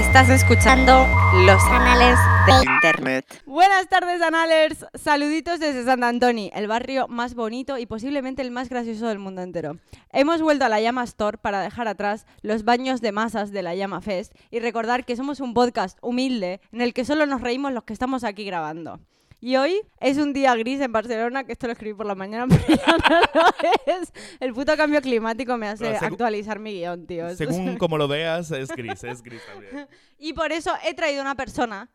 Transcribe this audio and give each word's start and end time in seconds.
Estás 0.00 0.30
escuchando 0.30 1.06
los 1.44 1.62
canales 1.64 2.18
de 2.46 2.72
internet. 2.72 3.42
Buenas 3.44 3.86
tardes, 3.86 4.22
Analers. 4.22 4.86
Saluditos 4.94 5.60
desde 5.60 5.84
Sant 5.84 6.02
Antoni, 6.02 6.50
el 6.54 6.68
barrio 6.68 7.06
más 7.06 7.34
bonito 7.34 7.76
y 7.76 7.84
posiblemente 7.84 8.40
el 8.40 8.50
más 8.50 8.70
gracioso 8.70 9.08
del 9.08 9.18
mundo 9.18 9.42
entero. 9.42 9.76
Hemos 10.10 10.40
vuelto 10.40 10.64
a 10.64 10.70
la 10.70 10.80
Llama 10.80 11.04
Store 11.04 11.36
para 11.36 11.60
dejar 11.60 11.86
atrás 11.86 12.24
los 12.40 12.64
baños 12.64 13.02
de 13.02 13.12
masas 13.12 13.52
de 13.52 13.62
la 13.62 13.74
Llama 13.74 14.00
Fest 14.00 14.32
y 14.50 14.60
recordar 14.60 15.04
que 15.04 15.16
somos 15.16 15.38
un 15.38 15.52
podcast 15.52 15.98
humilde 16.00 16.62
en 16.72 16.80
el 16.80 16.94
que 16.94 17.04
solo 17.04 17.26
nos 17.26 17.42
reímos 17.42 17.74
los 17.74 17.84
que 17.84 17.92
estamos 17.92 18.24
aquí 18.24 18.44
grabando. 18.44 19.00
Y 19.42 19.56
hoy 19.56 19.80
es 20.00 20.18
un 20.18 20.34
día 20.34 20.54
gris 20.54 20.80
en 20.80 20.92
Barcelona, 20.92 21.44
que 21.44 21.52
esto 21.52 21.66
lo 21.66 21.72
escribí 21.72 21.94
por 21.94 22.04
la 22.04 22.14
mañana, 22.14 22.46
pero 22.66 22.80
ya 22.80 22.96
no 23.08 23.20
lo 23.20 24.00
es. 24.00 24.12
El 24.38 24.52
puto 24.52 24.76
cambio 24.76 25.00
climático 25.00 25.56
me 25.56 25.68
hace 25.68 25.96
actualizar 25.96 26.58
mi 26.58 26.74
guion, 26.74 27.06
tío. 27.06 27.34
Según 27.34 27.78
como 27.78 27.96
lo 27.96 28.06
veas, 28.06 28.50
es 28.50 28.68
gris, 28.68 29.02
es 29.04 29.22
gris 29.22 29.40
también. 29.46 29.88
Y 30.22 30.34
por 30.34 30.52
eso 30.52 30.70
he 30.84 30.92
traído 30.92 31.22
una 31.22 31.34
persona 31.34 31.88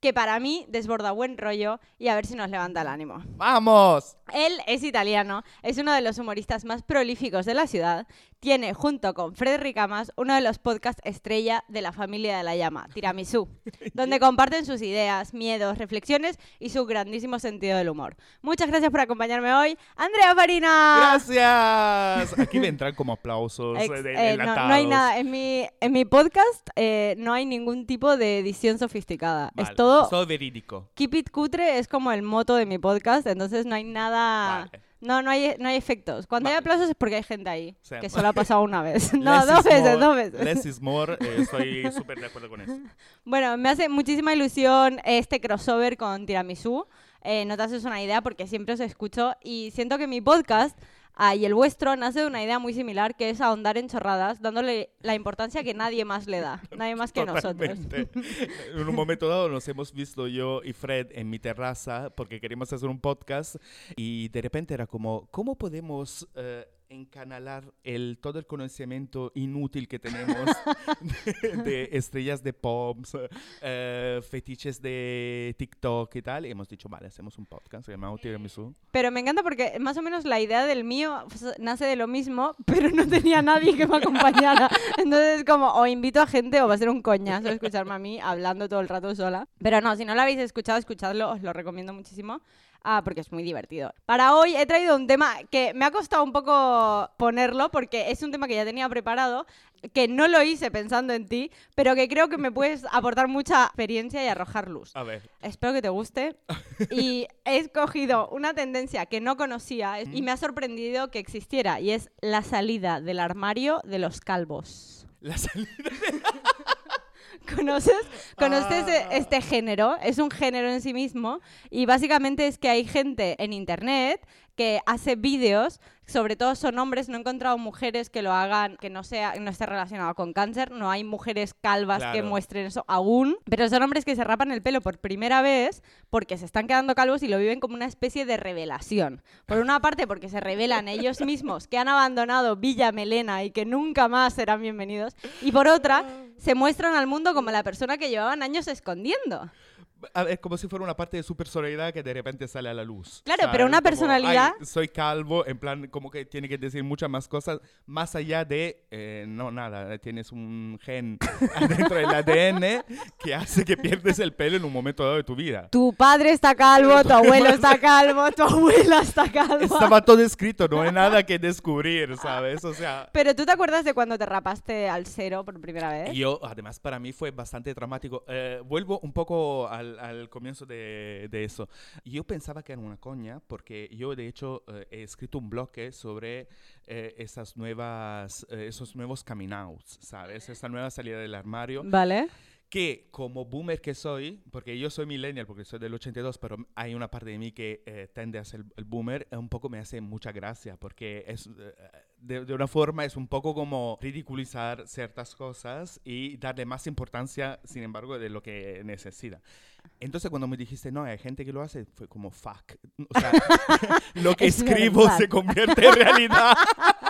que 0.00 0.12
para 0.12 0.38
mí 0.40 0.66
desborda 0.68 1.12
buen 1.12 1.38
rollo 1.38 1.78
y 1.98 2.08
a 2.08 2.14
ver 2.14 2.26
si 2.26 2.34
nos 2.34 2.50
levanta 2.50 2.82
el 2.82 2.88
ánimo. 2.88 3.22
¡Vamos! 3.36 4.16
Él 4.32 4.52
es 4.66 4.82
italiano, 4.82 5.44
es 5.62 5.78
uno 5.78 5.92
de 5.94 6.00
los 6.00 6.18
humoristas 6.18 6.64
más 6.64 6.82
prolíficos 6.82 7.46
de 7.46 7.54
la 7.54 7.66
ciudad, 7.66 8.06
tiene 8.40 8.72
junto 8.74 9.12
con 9.14 9.34
Frederick 9.36 9.76
Amas 9.76 10.12
uno 10.16 10.34
de 10.34 10.40
los 10.40 10.58
podcasts 10.58 11.02
estrella 11.04 11.62
de 11.68 11.82
la 11.82 11.92
familia 11.92 12.38
de 12.38 12.42
la 12.42 12.56
llama, 12.56 12.88
Tiramisú, 12.94 13.48
donde 13.94 14.18
comparten 14.18 14.64
sus 14.64 14.80
ideas, 14.82 15.34
miedos, 15.34 15.76
reflexiones 15.78 16.38
y 16.58 16.70
su 16.70 16.86
grandísimo 16.86 17.38
sentido 17.38 17.76
del 17.76 17.90
humor. 17.90 18.16
Muchas 18.42 18.68
gracias 18.68 18.90
por 18.90 19.00
acompañarme 19.00 19.52
hoy, 19.52 19.76
Andrea 19.94 20.34
Farina. 20.34 21.18
¡Gracias! 21.44 22.38
Aquí 22.38 22.58
vendrán 22.60 22.94
como 22.94 23.12
aplausos 23.12 23.78
Ex- 23.78 23.90
eh, 23.98 24.02
de- 24.02 24.36
no, 24.38 24.54
no 24.68 24.74
hay 24.74 24.86
nada, 24.86 25.18
en 25.18 25.30
mi, 25.30 25.66
en 25.80 25.92
mi 25.92 26.04
podcast 26.04 26.68
eh, 26.76 27.14
no 27.18 27.32
hay 27.32 27.44
ningún 27.46 27.86
tipo 27.86 28.16
de 28.16 28.38
edición 28.38 28.78
sofisticada. 28.78 29.50
Vale, 29.54 29.68
Es 29.70 29.76
todo 29.76 30.08
todo 30.08 30.26
verídico. 30.26 30.88
Keep 30.94 31.14
it 31.14 31.30
cutre 31.30 31.78
es 31.78 31.88
como 31.88 32.10
el 32.12 32.22
moto 32.22 32.56
de 32.56 32.66
mi 32.66 32.78
podcast, 32.78 33.26
entonces 33.26 33.66
no 33.66 33.74
hay 33.74 33.84
nada. 33.84 34.68
Vale. 34.70 34.89
No, 35.00 35.22
no 35.22 35.30
hay, 35.30 35.54
no 35.58 35.68
hay 35.68 35.76
efectos. 35.76 36.26
Cuando 36.26 36.48
hay 36.48 36.54
Vale. 36.54 36.60
aplausos 36.60 36.90
es 36.90 36.94
porque 36.94 37.16
hay 37.16 37.22
gente 37.22 37.48
ahí, 37.48 37.76
que 38.00 38.10
solo 38.10 38.28
ha 38.28 38.32
pasado 38.32 38.62
una 38.62 38.82
vez. 38.82 39.12
no, 39.14 39.46
dos 39.46 39.64
veces, 39.64 39.82
more, 39.82 39.96
dos 39.96 40.16
veces. 40.16 40.44
Less 40.44 40.66
is 40.66 40.80
more, 40.80 41.14
eh, 41.14 41.36
estoy 41.38 41.90
súper 41.96 42.20
de 42.20 42.26
acuerdo 42.26 42.50
con 42.50 42.60
eso. 42.60 42.78
Bueno, 43.24 43.56
me 43.56 43.70
hace 43.70 43.88
muchísima 43.88 44.34
ilusión 44.34 45.00
este 45.04 45.40
crossover 45.40 45.96
con 45.96 46.26
Tiramisú. 46.26 46.86
Eh, 47.22 47.44
no 47.44 47.56
te 47.56 47.62
haces 47.62 47.84
una 47.84 48.02
idea 48.02 48.22
porque 48.22 48.46
siempre 48.46 48.74
os 48.74 48.80
escucho 48.80 49.34
y 49.42 49.70
siento 49.72 49.98
que 49.98 50.06
mi 50.06 50.20
podcast 50.20 50.78
ah, 51.14 51.34
y 51.34 51.44
el 51.44 51.54
vuestro 51.54 51.96
nace 51.96 52.20
de 52.20 52.26
una 52.26 52.42
idea 52.42 52.58
muy 52.58 52.74
similar 52.74 53.16
que 53.16 53.30
es 53.30 53.40
ahondar 53.40 53.78
en 53.78 53.88
chorradas, 53.88 54.40
dándole 54.40 54.90
la 55.00 55.14
importancia 55.14 55.62
que 55.62 55.74
nadie 55.74 56.04
más 56.04 56.26
le 56.26 56.40
da, 56.40 56.62
nadie 56.76 56.96
más 56.96 57.12
que 57.12 57.24
nosotros. 57.24 57.78
Totalmente. 57.78 58.08
En 58.74 58.88
un 58.88 58.94
momento 58.94 59.28
dado 59.28 59.48
nos 59.48 59.66
hemos 59.68 59.92
visto 59.92 60.28
yo 60.28 60.62
y 60.64 60.72
Fred 60.72 61.08
en 61.12 61.28
mi 61.28 61.38
terraza 61.38 62.10
porque 62.10 62.40
queríamos 62.40 62.72
hacer 62.72 62.88
un 62.88 63.00
podcast 63.00 63.56
y 63.96 64.28
de 64.28 64.42
repente 64.42 64.74
era 64.74 64.86
como, 64.86 65.28
¿cómo 65.30 65.56
podemos 65.56 66.28
eh, 66.34 66.66
encanalar 66.90 67.72
el, 67.84 68.18
todo 68.20 68.38
el 68.38 68.46
conocimiento 68.46 69.30
inútil 69.34 69.86
que 69.86 69.98
tenemos 69.98 70.50
de, 71.00 71.56
de 71.62 71.88
estrellas 71.92 72.42
de 72.42 72.52
pop, 72.52 72.98
eh, 73.62 74.20
fetiches 74.28 74.82
de 74.82 75.54
TikTok 75.56 76.16
y 76.16 76.22
tal? 76.22 76.46
Y 76.46 76.50
hemos 76.50 76.68
dicho, 76.68 76.88
vale, 76.88 77.06
hacemos 77.06 77.38
un 77.38 77.46
podcast 77.46 77.88
llamado 77.88 78.18
Tiramisu. 78.18 78.74
Pero 78.90 79.10
me 79.10 79.20
encanta 79.20 79.42
porque 79.42 79.78
más 79.78 79.96
o 79.96 80.02
menos 80.02 80.24
la 80.24 80.40
idea 80.40 80.66
del 80.66 80.84
mío 80.84 81.24
pues, 81.28 81.44
nace 81.58 81.84
de 81.86 81.96
lo 81.96 82.08
mismo, 82.08 82.56
pero 82.66 82.90
no 82.90 83.06
tenía 83.06 83.40
nadie 83.40 83.76
que 83.76 83.86
me 83.86 83.96
acompañara. 83.96 84.68
Entonces, 84.98 85.44
como, 85.44 85.72
o 85.72 85.86
invito 85.86 86.20
a 86.20 86.26
gente 86.26 86.60
o 86.60 86.68
va 86.68 86.74
a 86.74 86.78
ser 86.78 86.90
un 86.90 87.02
coñazo 87.02 87.48
escucharme 87.48 87.94
a 87.94 87.98
mí 87.98 88.18
hablando 88.20 88.68
todo 88.68 88.80
el 88.80 88.88
rato 88.88 89.14
sola. 89.14 89.48
Pero 89.58 89.80
no, 89.80 89.94
si 89.94 90.04
no 90.04 90.14
lo 90.14 90.22
habéis 90.22 90.40
escuchado, 90.40 90.78
escuchadlo, 90.78 91.30
os 91.30 91.42
lo 91.42 91.52
recomiendo 91.52 91.92
muchísimo. 91.92 92.40
Ah, 92.82 93.02
porque 93.04 93.20
es 93.20 93.30
muy 93.30 93.42
divertido. 93.42 93.92
Para 94.06 94.34
hoy 94.34 94.56
he 94.56 94.64
traído 94.66 94.96
un 94.96 95.06
tema 95.06 95.34
que 95.50 95.74
me 95.74 95.84
ha 95.84 95.90
costado 95.90 96.22
un 96.24 96.32
poco 96.32 97.10
ponerlo 97.16 97.70
porque 97.70 98.10
es 98.10 98.22
un 98.22 98.30
tema 98.30 98.48
que 98.48 98.54
ya 98.54 98.64
tenía 98.64 98.88
preparado, 98.88 99.46
que 99.92 100.08
no 100.08 100.28
lo 100.28 100.42
hice 100.42 100.70
pensando 100.70 101.12
en 101.12 101.26
ti, 101.26 101.50
pero 101.74 101.94
que 101.94 102.08
creo 102.08 102.28
que 102.28 102.38
me 102.38 102.50
puedes 102.52 102.84
aportar 102.90 103.28
mucha 103.28 103.64
experiencia 103.64 104.24
y 104.24 104.28
arrojar 104.28 104.68
luz. 104.68 104.94
A 104.94 105.02
ver, 105.02 105.28
Espero 105.42 105.72
que 105.72 105.82
te 105.82 105.88
guste. 105.88 106.36
Y 106.90 107.28
he 107.44 107.58
escogido 107.58 108.28
una 108.30 108.54
tendencia 108.54 109.04
que 109.06 109.20
no 109.20 109.36
conocía 109.36 110.00
y 110.00 110.22
me 110.22 110.30
ha 110.30 110.36
sorprendido 110.38 111.10
que 111.10 111.18
existiera 111.18 111.80
y 111.80 111.90
es 111.90 112.10
la 112.22 112.42
salida 112.42 113.00
del 113.02 113.20
armario 113.20 113.82
de 113.84 113.98
los 113.98 114.20
calvos. 114.20 115.06
la 115.20 115.36
salida. 115.36 115.68
¿Conoces? 117.56 117.94
¿Conoces 118.36 118.86
e- 118.88 119.06
Ah. 119.10 119.16
este 119.16 119.40
género? 119.40 119.96
Es 120.02 120.18
un 120.18 120.30
género 120.30 120.70
en 120.70 120.80
sí 120.80 120.92
mismo 120.94 121.40
y 121.70 121.86
básicamente 121.86 122.46
es 122.46 122.58
que 122.58 122.68
hay 122.68 122.84
gente 122.84 123.36
en 123.42 123.52
internet 123.52 124.20
que 124.60 124.82
hace 124.84 125.16
vídeos, 125.16 125.80
sobre 126.06 126.36
todo 126.36 126.54
son 126.54 126.78
hombres, 126.78 127.08
no 127.08 127.16
he 127.16 127.20
encontrado 127.20 127.56
mujeres 127.56 128.10
que 128.10 128.20
lo 128.20 128.30
hagan, 128.34 128.76
que 128.76 128.90
no 128.90 129.04
sea 129.04 129.32
no 129.40 129.50
esté 129.50 129.64
relacionado 129.64 130.14
con 130.14 130.34
cáncer, 130.34 130.70
no 130.70 130.90
hay 130.90 131.02
mujeres 131.02 131.54
calvas 131.54 132.02
que 132.04 132.10
Claro. 132.18 132.26
muestren 132.28 132.66
eso 132.66 132.84
aún, 132.86 133.38
pero 133.48 133.66
son 133.70 133.82
hombres 133.82 134.04
que 134.04 134.14
se 134.14 134.22
rapan 134.22 134.52
el 134.52 134.60
pelo 134.60 134.82
por 134.82 134.98
primera 134.98 135.40
vez 135.40 135.82
porque 136.10 136.36
se 136.36 136.44
están 136.44 136.66
quedando 136.66 136.94
calvos 136.94 137.22
y 137.22 137.28
lo 137.28 137.38
viven 137.38 137.58
como 137.58 137.74
una 137.74 137.86
especie 137.86 138.26
de 138.26 138.36
revelación. 138.36 139.22
Por 139.46 139.60
una 139.60 139.80
parte 139.80 140.06
porque 140.06 140.28
se 140.28 140.40
revelan 140.40 140.88
ellos 140.88 141.22
mismos 141.22 141.66
que 141.66 141.78
han 141.78 141.88
abandonado 141.88 142.56
Villa 142.56 142.92
Melena 142.92 143.42
y 143.44 143.52
que 143.52 143.64
nunca 143.64 144.08
más 144.08 144.34
serán 144.34 144.60
bienvenidos, 144.60 145.16
y 145.40 145.52
por 145.52 145.68
otra 145.68 146.04
se 146.36 146.54
muestran 146.54 146.94
al 146.96 147.06
mundo 147.06 147.32
como 147.32 147.50
la 147.50 147.62
persona 147.62 147.96
que 147.96 148.10
llevaban 148.10 148.42
años 148.42 148.68
escondiendo. 148.68 149.50
A 150.14 150.24
ver, 150.24 150.40
como 150.40 150.56
si 150.56 150.66
fuera 150.68 150.84
una 150.84 150.96
parte 150.96 151.16
de 151.18 151.22
su 151.22 151.36
personalidad 151.36 151.92
que 151.92 152.02
de 152.02 152.14
repente 152.14 152.48
sale 152.48 152.68
a 152.68 152.74
la 152.74 152.84
luz. 152.84 153.22
Claro, 153.24 153.42
¿sabes? 153.42 153.52
pero 153.52 153.66
una 153.66 153.78
Como, 153.78 153.90
personalidad- 153.90 154.54
"Ay, 154.58 154.66
soy 154.66 154.88
calvo, 154.88 155.46
en 155.46 155.58
plan, 155.58 155.86
como 155.88 156.10
que 156.10 156.24
tiene 156.24 156.48
que 156.48 156.56
decir 156.58 156.82
muchas 156.84 157.10
más 157.10 157.28
cosas, 157.28 157.60
más 157.86 158.14
allá 158.14 158.44
de, 158.44 158.86
eh, 158.90 159.24
no, 159.28 159.50
nada, 159.50 159.98
tienes 159.98 160.32
un 160.32 160.78
gen 160.82 161.18
adentro 161.56 161.96
del 161.96 162.06
ADN 162.06 162.84
que 163.22 163.34
hace 163.34 163.64
que 163.64 163.76
pierdes 163.76 164.18
el 164.18 164.32
pelo 164.32 164.56
en 164.56 164.64
un 164.64 164.72
momento 164.72 165.02
dado 165.04 165.16
de 165.16 165.24
tu 165.24 165.34
vida. 165.34 165.68
Tu 165.70 165.92
padre 165.94 166.30
está 166.32 166.54
calvo, 166.54 167.02
tu 167.02 167.12
abuelo 167.12 167.48
está 167.50 167.78
calvo, 167.78 168.30
tu 168.32 168.42
abuela 168.42 169.00
está 169.02 169.30
calva. 169.30 169.58
Estaba 169.64 170.02
todo 170.04 170.20
escrito, 170.22 170.66
no 170.68 170.82
hay 170.82 170.92
nada 170.92 171.22
que 171.24 171.38
descubrir, 171.38 172.16
¿sabes? 172.16 172.64
O 172.64 172.74
sea... 172.74 173.08
Pero 173.12 173.34
tú 173.34 173.44
te 173.44 173.52
acuerdas 173.52 173.84
de 173.84 173.94
cuando 173.94 174.16
te 174.18 174.26
rapaste 174.26 174.88
al 174.88 175.06
cero 175.06 175.44
por 175.44 175.60
primera 175.60 175.90
vez? 175.90 176.12
Yo, 176.14 176.40
además, 176.42 176.78
para 176.80 176.98
mí 176.98 177.12
fue 177.12 177.30
bastante 177.30 177.74
dramático. 177.74 178.24
Eh, 178.28 178.60
vuelvo 178.64 178.98
un 179.00 179.12
poco 179.12 179.68
al, 179.68 179.89
al 179.98 180.28
comienzo 180.28 180.66
de, 180.66 181.28
eso. 181.32 181.68
Yo 182.04 182.24
pensaba 182.24 182.62
que 182.62 182.72
era 182.72 182.80
una 182.80 182.96
coña, 182.96 183.40
porque 183.46 183.88
yo, 183.92 184.14
de 184.14 184.28
hecho, 184.28 184.62
eh, 184.68 184.86
he 184.90 185.02
escrito 185.02 185.38
un 185.38 185.50
bloque 185.50 185.92
sobre 185.92 186.48
eh, 186.86 187.14
esas 187.18 187.56
nuevas, 187.56 188.46
eh, 188.50 188.66
esos 188.68 188.94
nuevos 188.94 189.24
coming 189.24 189.52
outs, 189.52 189.98
¿sabes? 190.00 190.48
Esa 190.48 190.68
nueva 190.68 190.90
salida 190.90 191.18
del 191.18 191.34
armario. 191.34 191.82
Vale. 191.84 192.28
Que 192.70 193.08
como 193.10 193.44
boomer 193.44 193.80
que 193.80 193.94
soy, 193.94 194.40
porque 194.52 194.78
yo 194.78 194.90
soy 194.90 195.04
millennial, 195.04 195.44
porque 195.44 195.64
soy 195.64 195.80
del 195.80 195.92
82, 195.92 196.38
pero 196.38 196.56
hay 196.76 196.94
una 196.94 197.10
parte 197.10 197.30
de 197.30 197.36
mí 197.38 197.50
que 197.50 197.82
eh, 197.84 198.08
tende 198.14 198.38
a 198.38 198.44
ser 198.44 198.64
el 198.76 198.84
boomer, 198.84 199.26
un 199.32 199.48
poco 199.48 199.68
me 199.68 199.78
hace 199.80 200.00
mucha 200.00 200.30
gracia, 200.30 200.76
porque 200.76 201.24
es, 201.26 201.48
eh, 201.48 201.74
de, 202.18 202.44
de 202.44 202.54
una 202.54 202.68
forma 202.68 203.04
es 203.04 203.16
un 203.16 203.26
poco 203.26 203.54
como 203.54 203.98
ridiculizar 204.00 204.86
ciertas 204.86 205.34
cosas 205.34 206.00
y 206.04 206.36
darle 206.36 206.64
más 206.64 206.86
importancia, 206.86 207.58
sin 207.64 207.82
embargo, 207.82 208.20
de 208.20 208.30
lo 208.30 208.40
que 208.40 208.82
necesita. 208.84 209.42
Entonces 209.98 210.30
cuando 210.30 210.46
me 210.46 210.56
dijiste, 210.56 210.92
no, 210.92 211.02
hay 211.02 211.18
gente 211.18 211.44
que 211.44 211.52
lo 211.52 211.62
hace, 211.62 211.86
fue 211.86 212.06
como, 212.06 212.30
fuck. 212.30 212.76
O 213.12 213.18
sea, 213.18 213.32
lo 214.14 214.36
que 214.36 214.46
Es 214.46 214.58
escribo 214.62 215.02
verdad. 215.02 215.18
se 215.18 215.28
convierte 215.28 215.86
en 215.88 215.94
realidad. 215.94 216.54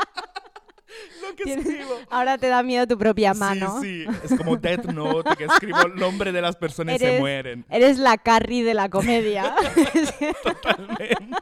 lo 1.30 1.36
que 1.36 1.44
Tienes- 1.44 1.66
escribo. 1.66 1.98
Ahora 2.10 2.38
te 2.38 2.48
da 2.48 2.62
miedo 2.62 2.86
tu 2.86 2.98
propia 2.98 3.34
mano. 3.34 3.80
Sí, 3.80 4.04
sí, 4.04 4.16
es 4.24 4.36
como 4.38 4.56
Death 4.56 4.84
Note, 4.86 5.30
que 5.36 5.44
escribo 5.44 5.80
el 5.86 5.96
nombre 5.96 6.32
de 6.32 6.42
las 6.42 6.56
personas 6.56 6.96
y 6.96 6.98
se 6.98 7.18
mueren. 7.18 7.64
Eres 7.70 7.98
la 7.98 8.18
Carrie 8.18 8.64
de 8.64 8.74
la 8.74 8.88
comedia. 8.88 9.54
Totalmente, 10.42 11.36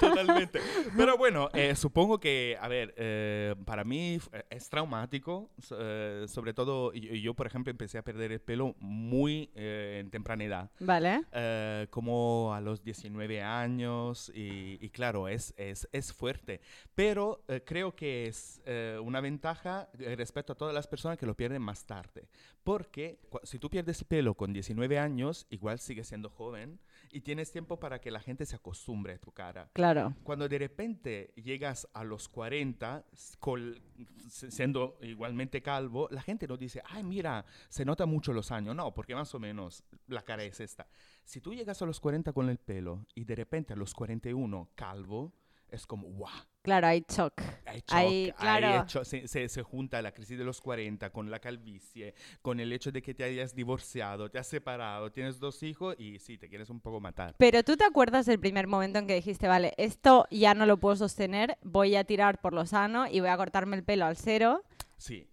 totalmente. 0.00 0.60
Pero 0.96 1.16
bueno, 1.16 1.48
eh, 1.54 1.74
supongo 1.74 2.18
que, 2.18 2.56
a 2.60 2.68
ver, 2.68 2.94
eh, 2.96 3.54
para 3.64 3.84
mí 3.84 4.18
eh, 4.32 4.42
es 4.50 4.68
traumático, 4.68 5.50
eh, 5.78 6.24
sobre 6.28 6.54
todo 6.54 6.92
yo, 6.92 7.14
yo, 7.14 7.34
por 7.34 7.46
ejemplo, 7.46 7.70
empecé 7.70 7.98
a 7.98 8.02
perder 8.02 8.32
el 8.32 8.40
pelo 8.40 8.74
muy 8.78 9.50
eh, 9.54 9.98
en 10.00 10.10
temprana 10.10 10.44
edad. 10.44 10.70
vale. 10.80 11.22
eh, 11.32 11.86
como 11.90 12.52
a 12.54 12.60
los 12.60 12.82
19 12.82 13.42
años 13.42 14.30
y, 14.34 14.78
y 14.80 14.90
claro, 14.90 15.28
es, 15.28 15.54
es, 15.56 15.88
es 15.92 16.12
fuerte, 16.12 16.60
pero 16.94 17.42
creo 17.64 17.94
que 17.94 18.26
es 18.26 18.60
eh, 18.66 18.98
una 19.04 19.20
ventaja 19.20 19.88
eh, 19.98 20.16
respecto 20.16 20.52
a 20.52 20.56
todas 20.56 20.74
las 20.74 20.86
personas 20.86 21.18
que 21.18 21.26
lo 21.26 21.34
pierden 21.36 21.62
más 21.62 21.84
tarde. 21.86 22.28
Porque 22.62 23.20
si 23.42 23.58
tú 23.58 23.70
pierdes 23.70 24.00
el 24.00 24.06
pelo 24.06 24.34
con 24.34 24.52
19 24.52 24.98
años, 24.98 25.46
igual 25.50 25.78
sigues 25.78 26.08
siendo 26.08 26.30
joven 26.30 26.80
y 27.12 27.20
tienes 27.20 27.52
tiempo 27.52 27.78
para 27.78 28.00
que 28.00 28.10
la 28.10 28.20
gente 28.20 28.46
se 28.46 28.56
acostumbre 28.56 29.12
a 29.14 29.18
tu 29.18 29.30
cara. 29.32 29.70
Claro. 29.72 30.14
Cuando 30.24 30.48
de 30.48 30.58
repente 30.58 31.32
llegas 31.36 31.86
a 31.94 32.02
los 32.04 32.28
40, 32.28 33.04
s- 33.12 33.36
col- 33.38 33.80
s- 34.26 34.50
siendo 34.50 34.98
igualmente 35.02 35.62
calvo, 35.62 36.08
la 36.10 36.22
gente 36.22 36.48
no 36.48 36.56
dice, 36.56 36.82
ay, 36.86 37.04
mira, 37.04 37.44
se 37.68 37.84
nota 37.84 38.06
mucho 38.06 38.32
los 38.32 38.50
años. 38.50 38.74
No, 38.74 38.92
porque 38.94 39.14
más 39.14 39.34
o 39.34 39.38
menos 39.38 39.84
la 40.08 40.22
cara 40.22 40.42
es 40.44 40.58
esta. 40.60 40.86
Si 41.24 41.40
tú 41.40 41.54
llegas 41.54 41.80
a 41.82 41.86
los 41.86 42.00
40 42.00 42.32
con 42.32 42.48
el 42.48 42.58
pelo 42.58 43.06
y 43.14 43.24
de 43.24 43.34
repente 43.34 43.72
a 43.72 43.76
los 43.76 43.94
41 43.94 44.70
calvo, 44.74 45.32
es 45.74 45.86
como, 45.86 46.08
wow. 46.10 46.28
Claro, 46.62 46.86
hay 46.86 47.04
shock. 47.06 47.42
Hay 47.66 47.80
shock, 47.80 47.90
hay 47.90 48.32
claro. 48.32 48.82
hecho- 48.84 49.04
se, 49.04 49.28
se- 49.28 49.48
se 49.50 49.62
junta 49.62 50.00
la 50.00 50.12
crisis 50.12 50.38
de 50.38 50.44
los 50.44 50.60
40 50.62 51.10
con 51.10 51.30
la 51.30 51.38
calvicie, 51.38 52.14
con 52.40 52.58
el 52.58 52.72
hecho 52.72 52.90
de 52.90 53.02
que 53.02 53.12
te 53.12 53.22
hayas 53.24 53.54
divorciado, 53.54 54.30
te 54.30 54.38
has 54.38 54.46
separado, 54.46 55.12
tienes 55.12 55.38
dos 55.38 55.62
hijos 55.62 55.94
y 55.98 56.18
sí, 56.20 56.38
te 56.38 56.48
quieres 56.48 56.70
un 56.70 56.80
poco 56.80 57.00
matar. 57.00 57.34
Pero 57.38 57.62
tú 57.64 57.76
te 57.76 57.84
acuerdas 57.84 58.24
del 58.24 58.40
primer 58.40 58.66
momento 58.66 58.98
en 58.98 59.06
que 59.06 59.14
dijiste, 59.14 59.46
vale, 59.46 59.74
esto 59.76 60.26
ya 60.30 60.54
no 60.54 60.64
lo 60.64 60.78
puedo 60.78 60.96
sostener, 60.96 61.58
voy 61.62 61.96
a 61.96 62.04
tirar 62.04 62.40
por 62.40 62.54
lo 62.54 62.64
sano 62.64 63.06
y 63.08 63.20
voy 63.20 63.28
a 63.28 63.36
cortarme 63.36 63.76
el 63.76 63.84
pelo 63.84 64.06
al 64.06 64.16
cero. 64.16 64.62
Sí, 64.96 65.28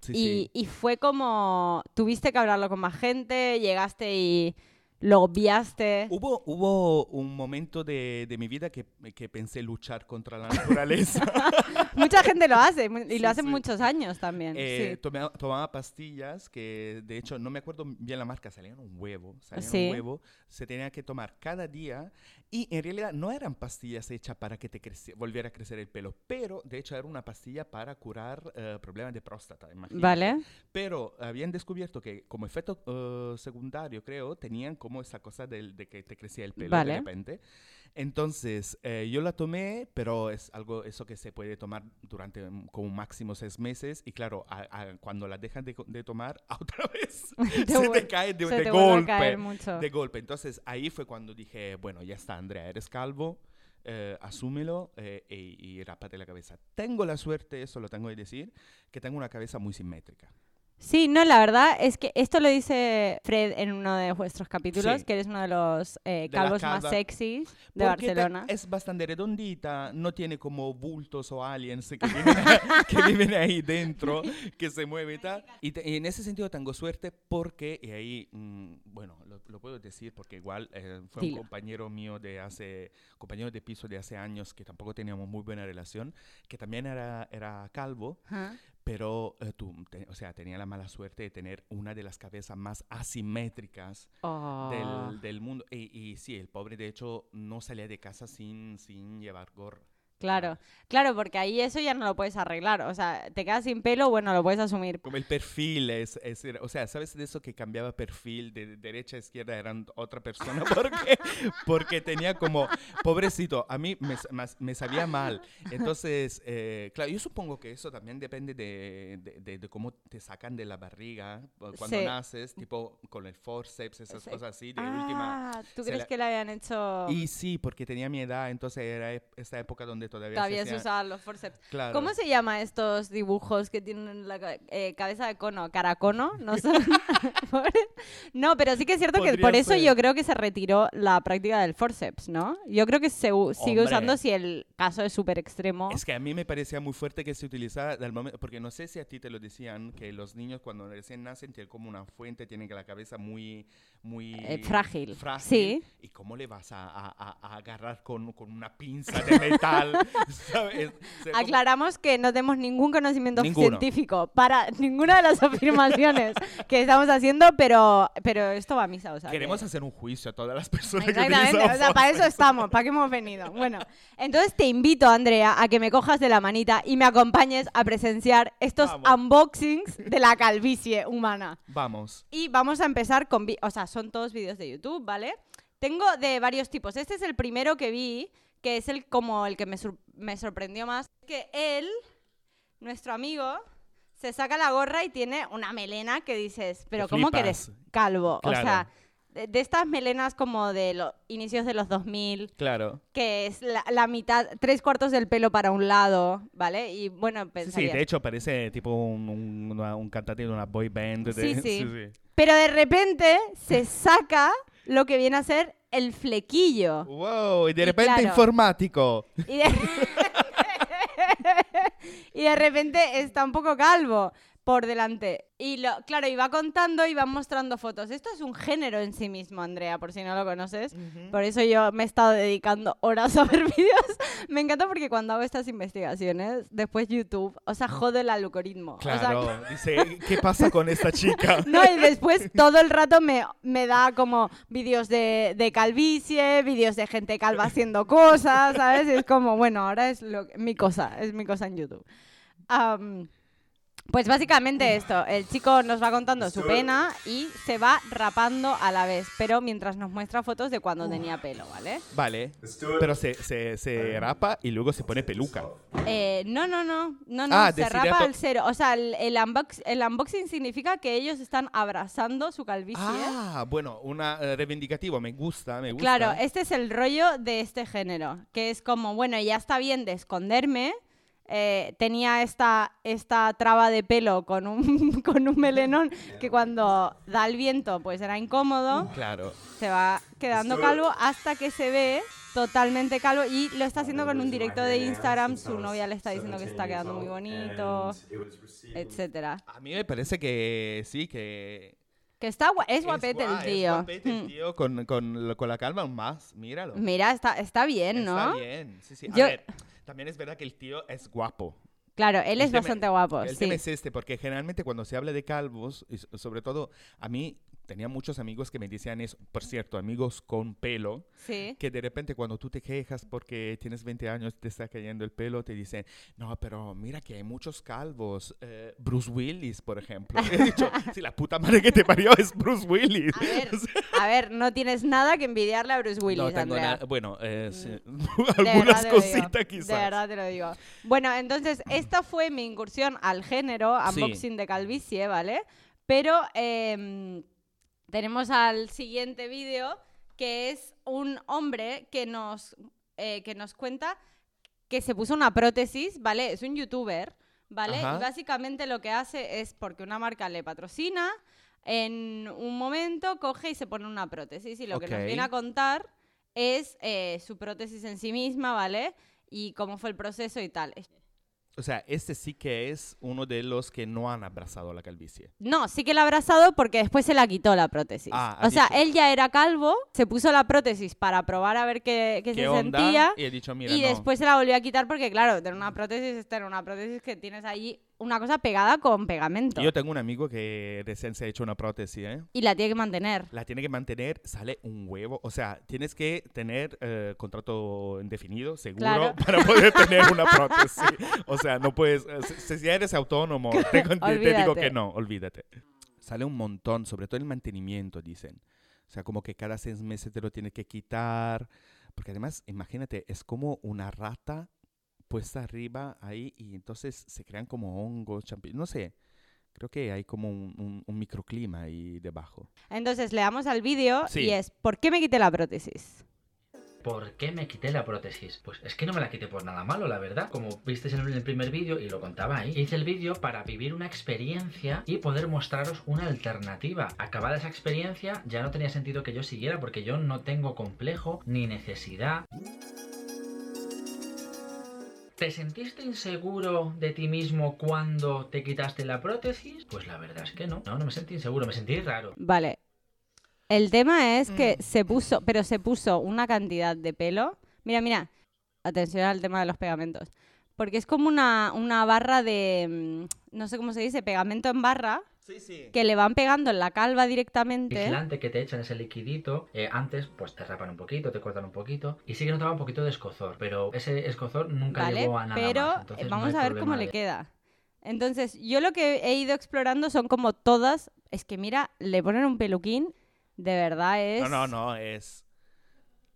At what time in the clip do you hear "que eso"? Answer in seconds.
117.60-117.90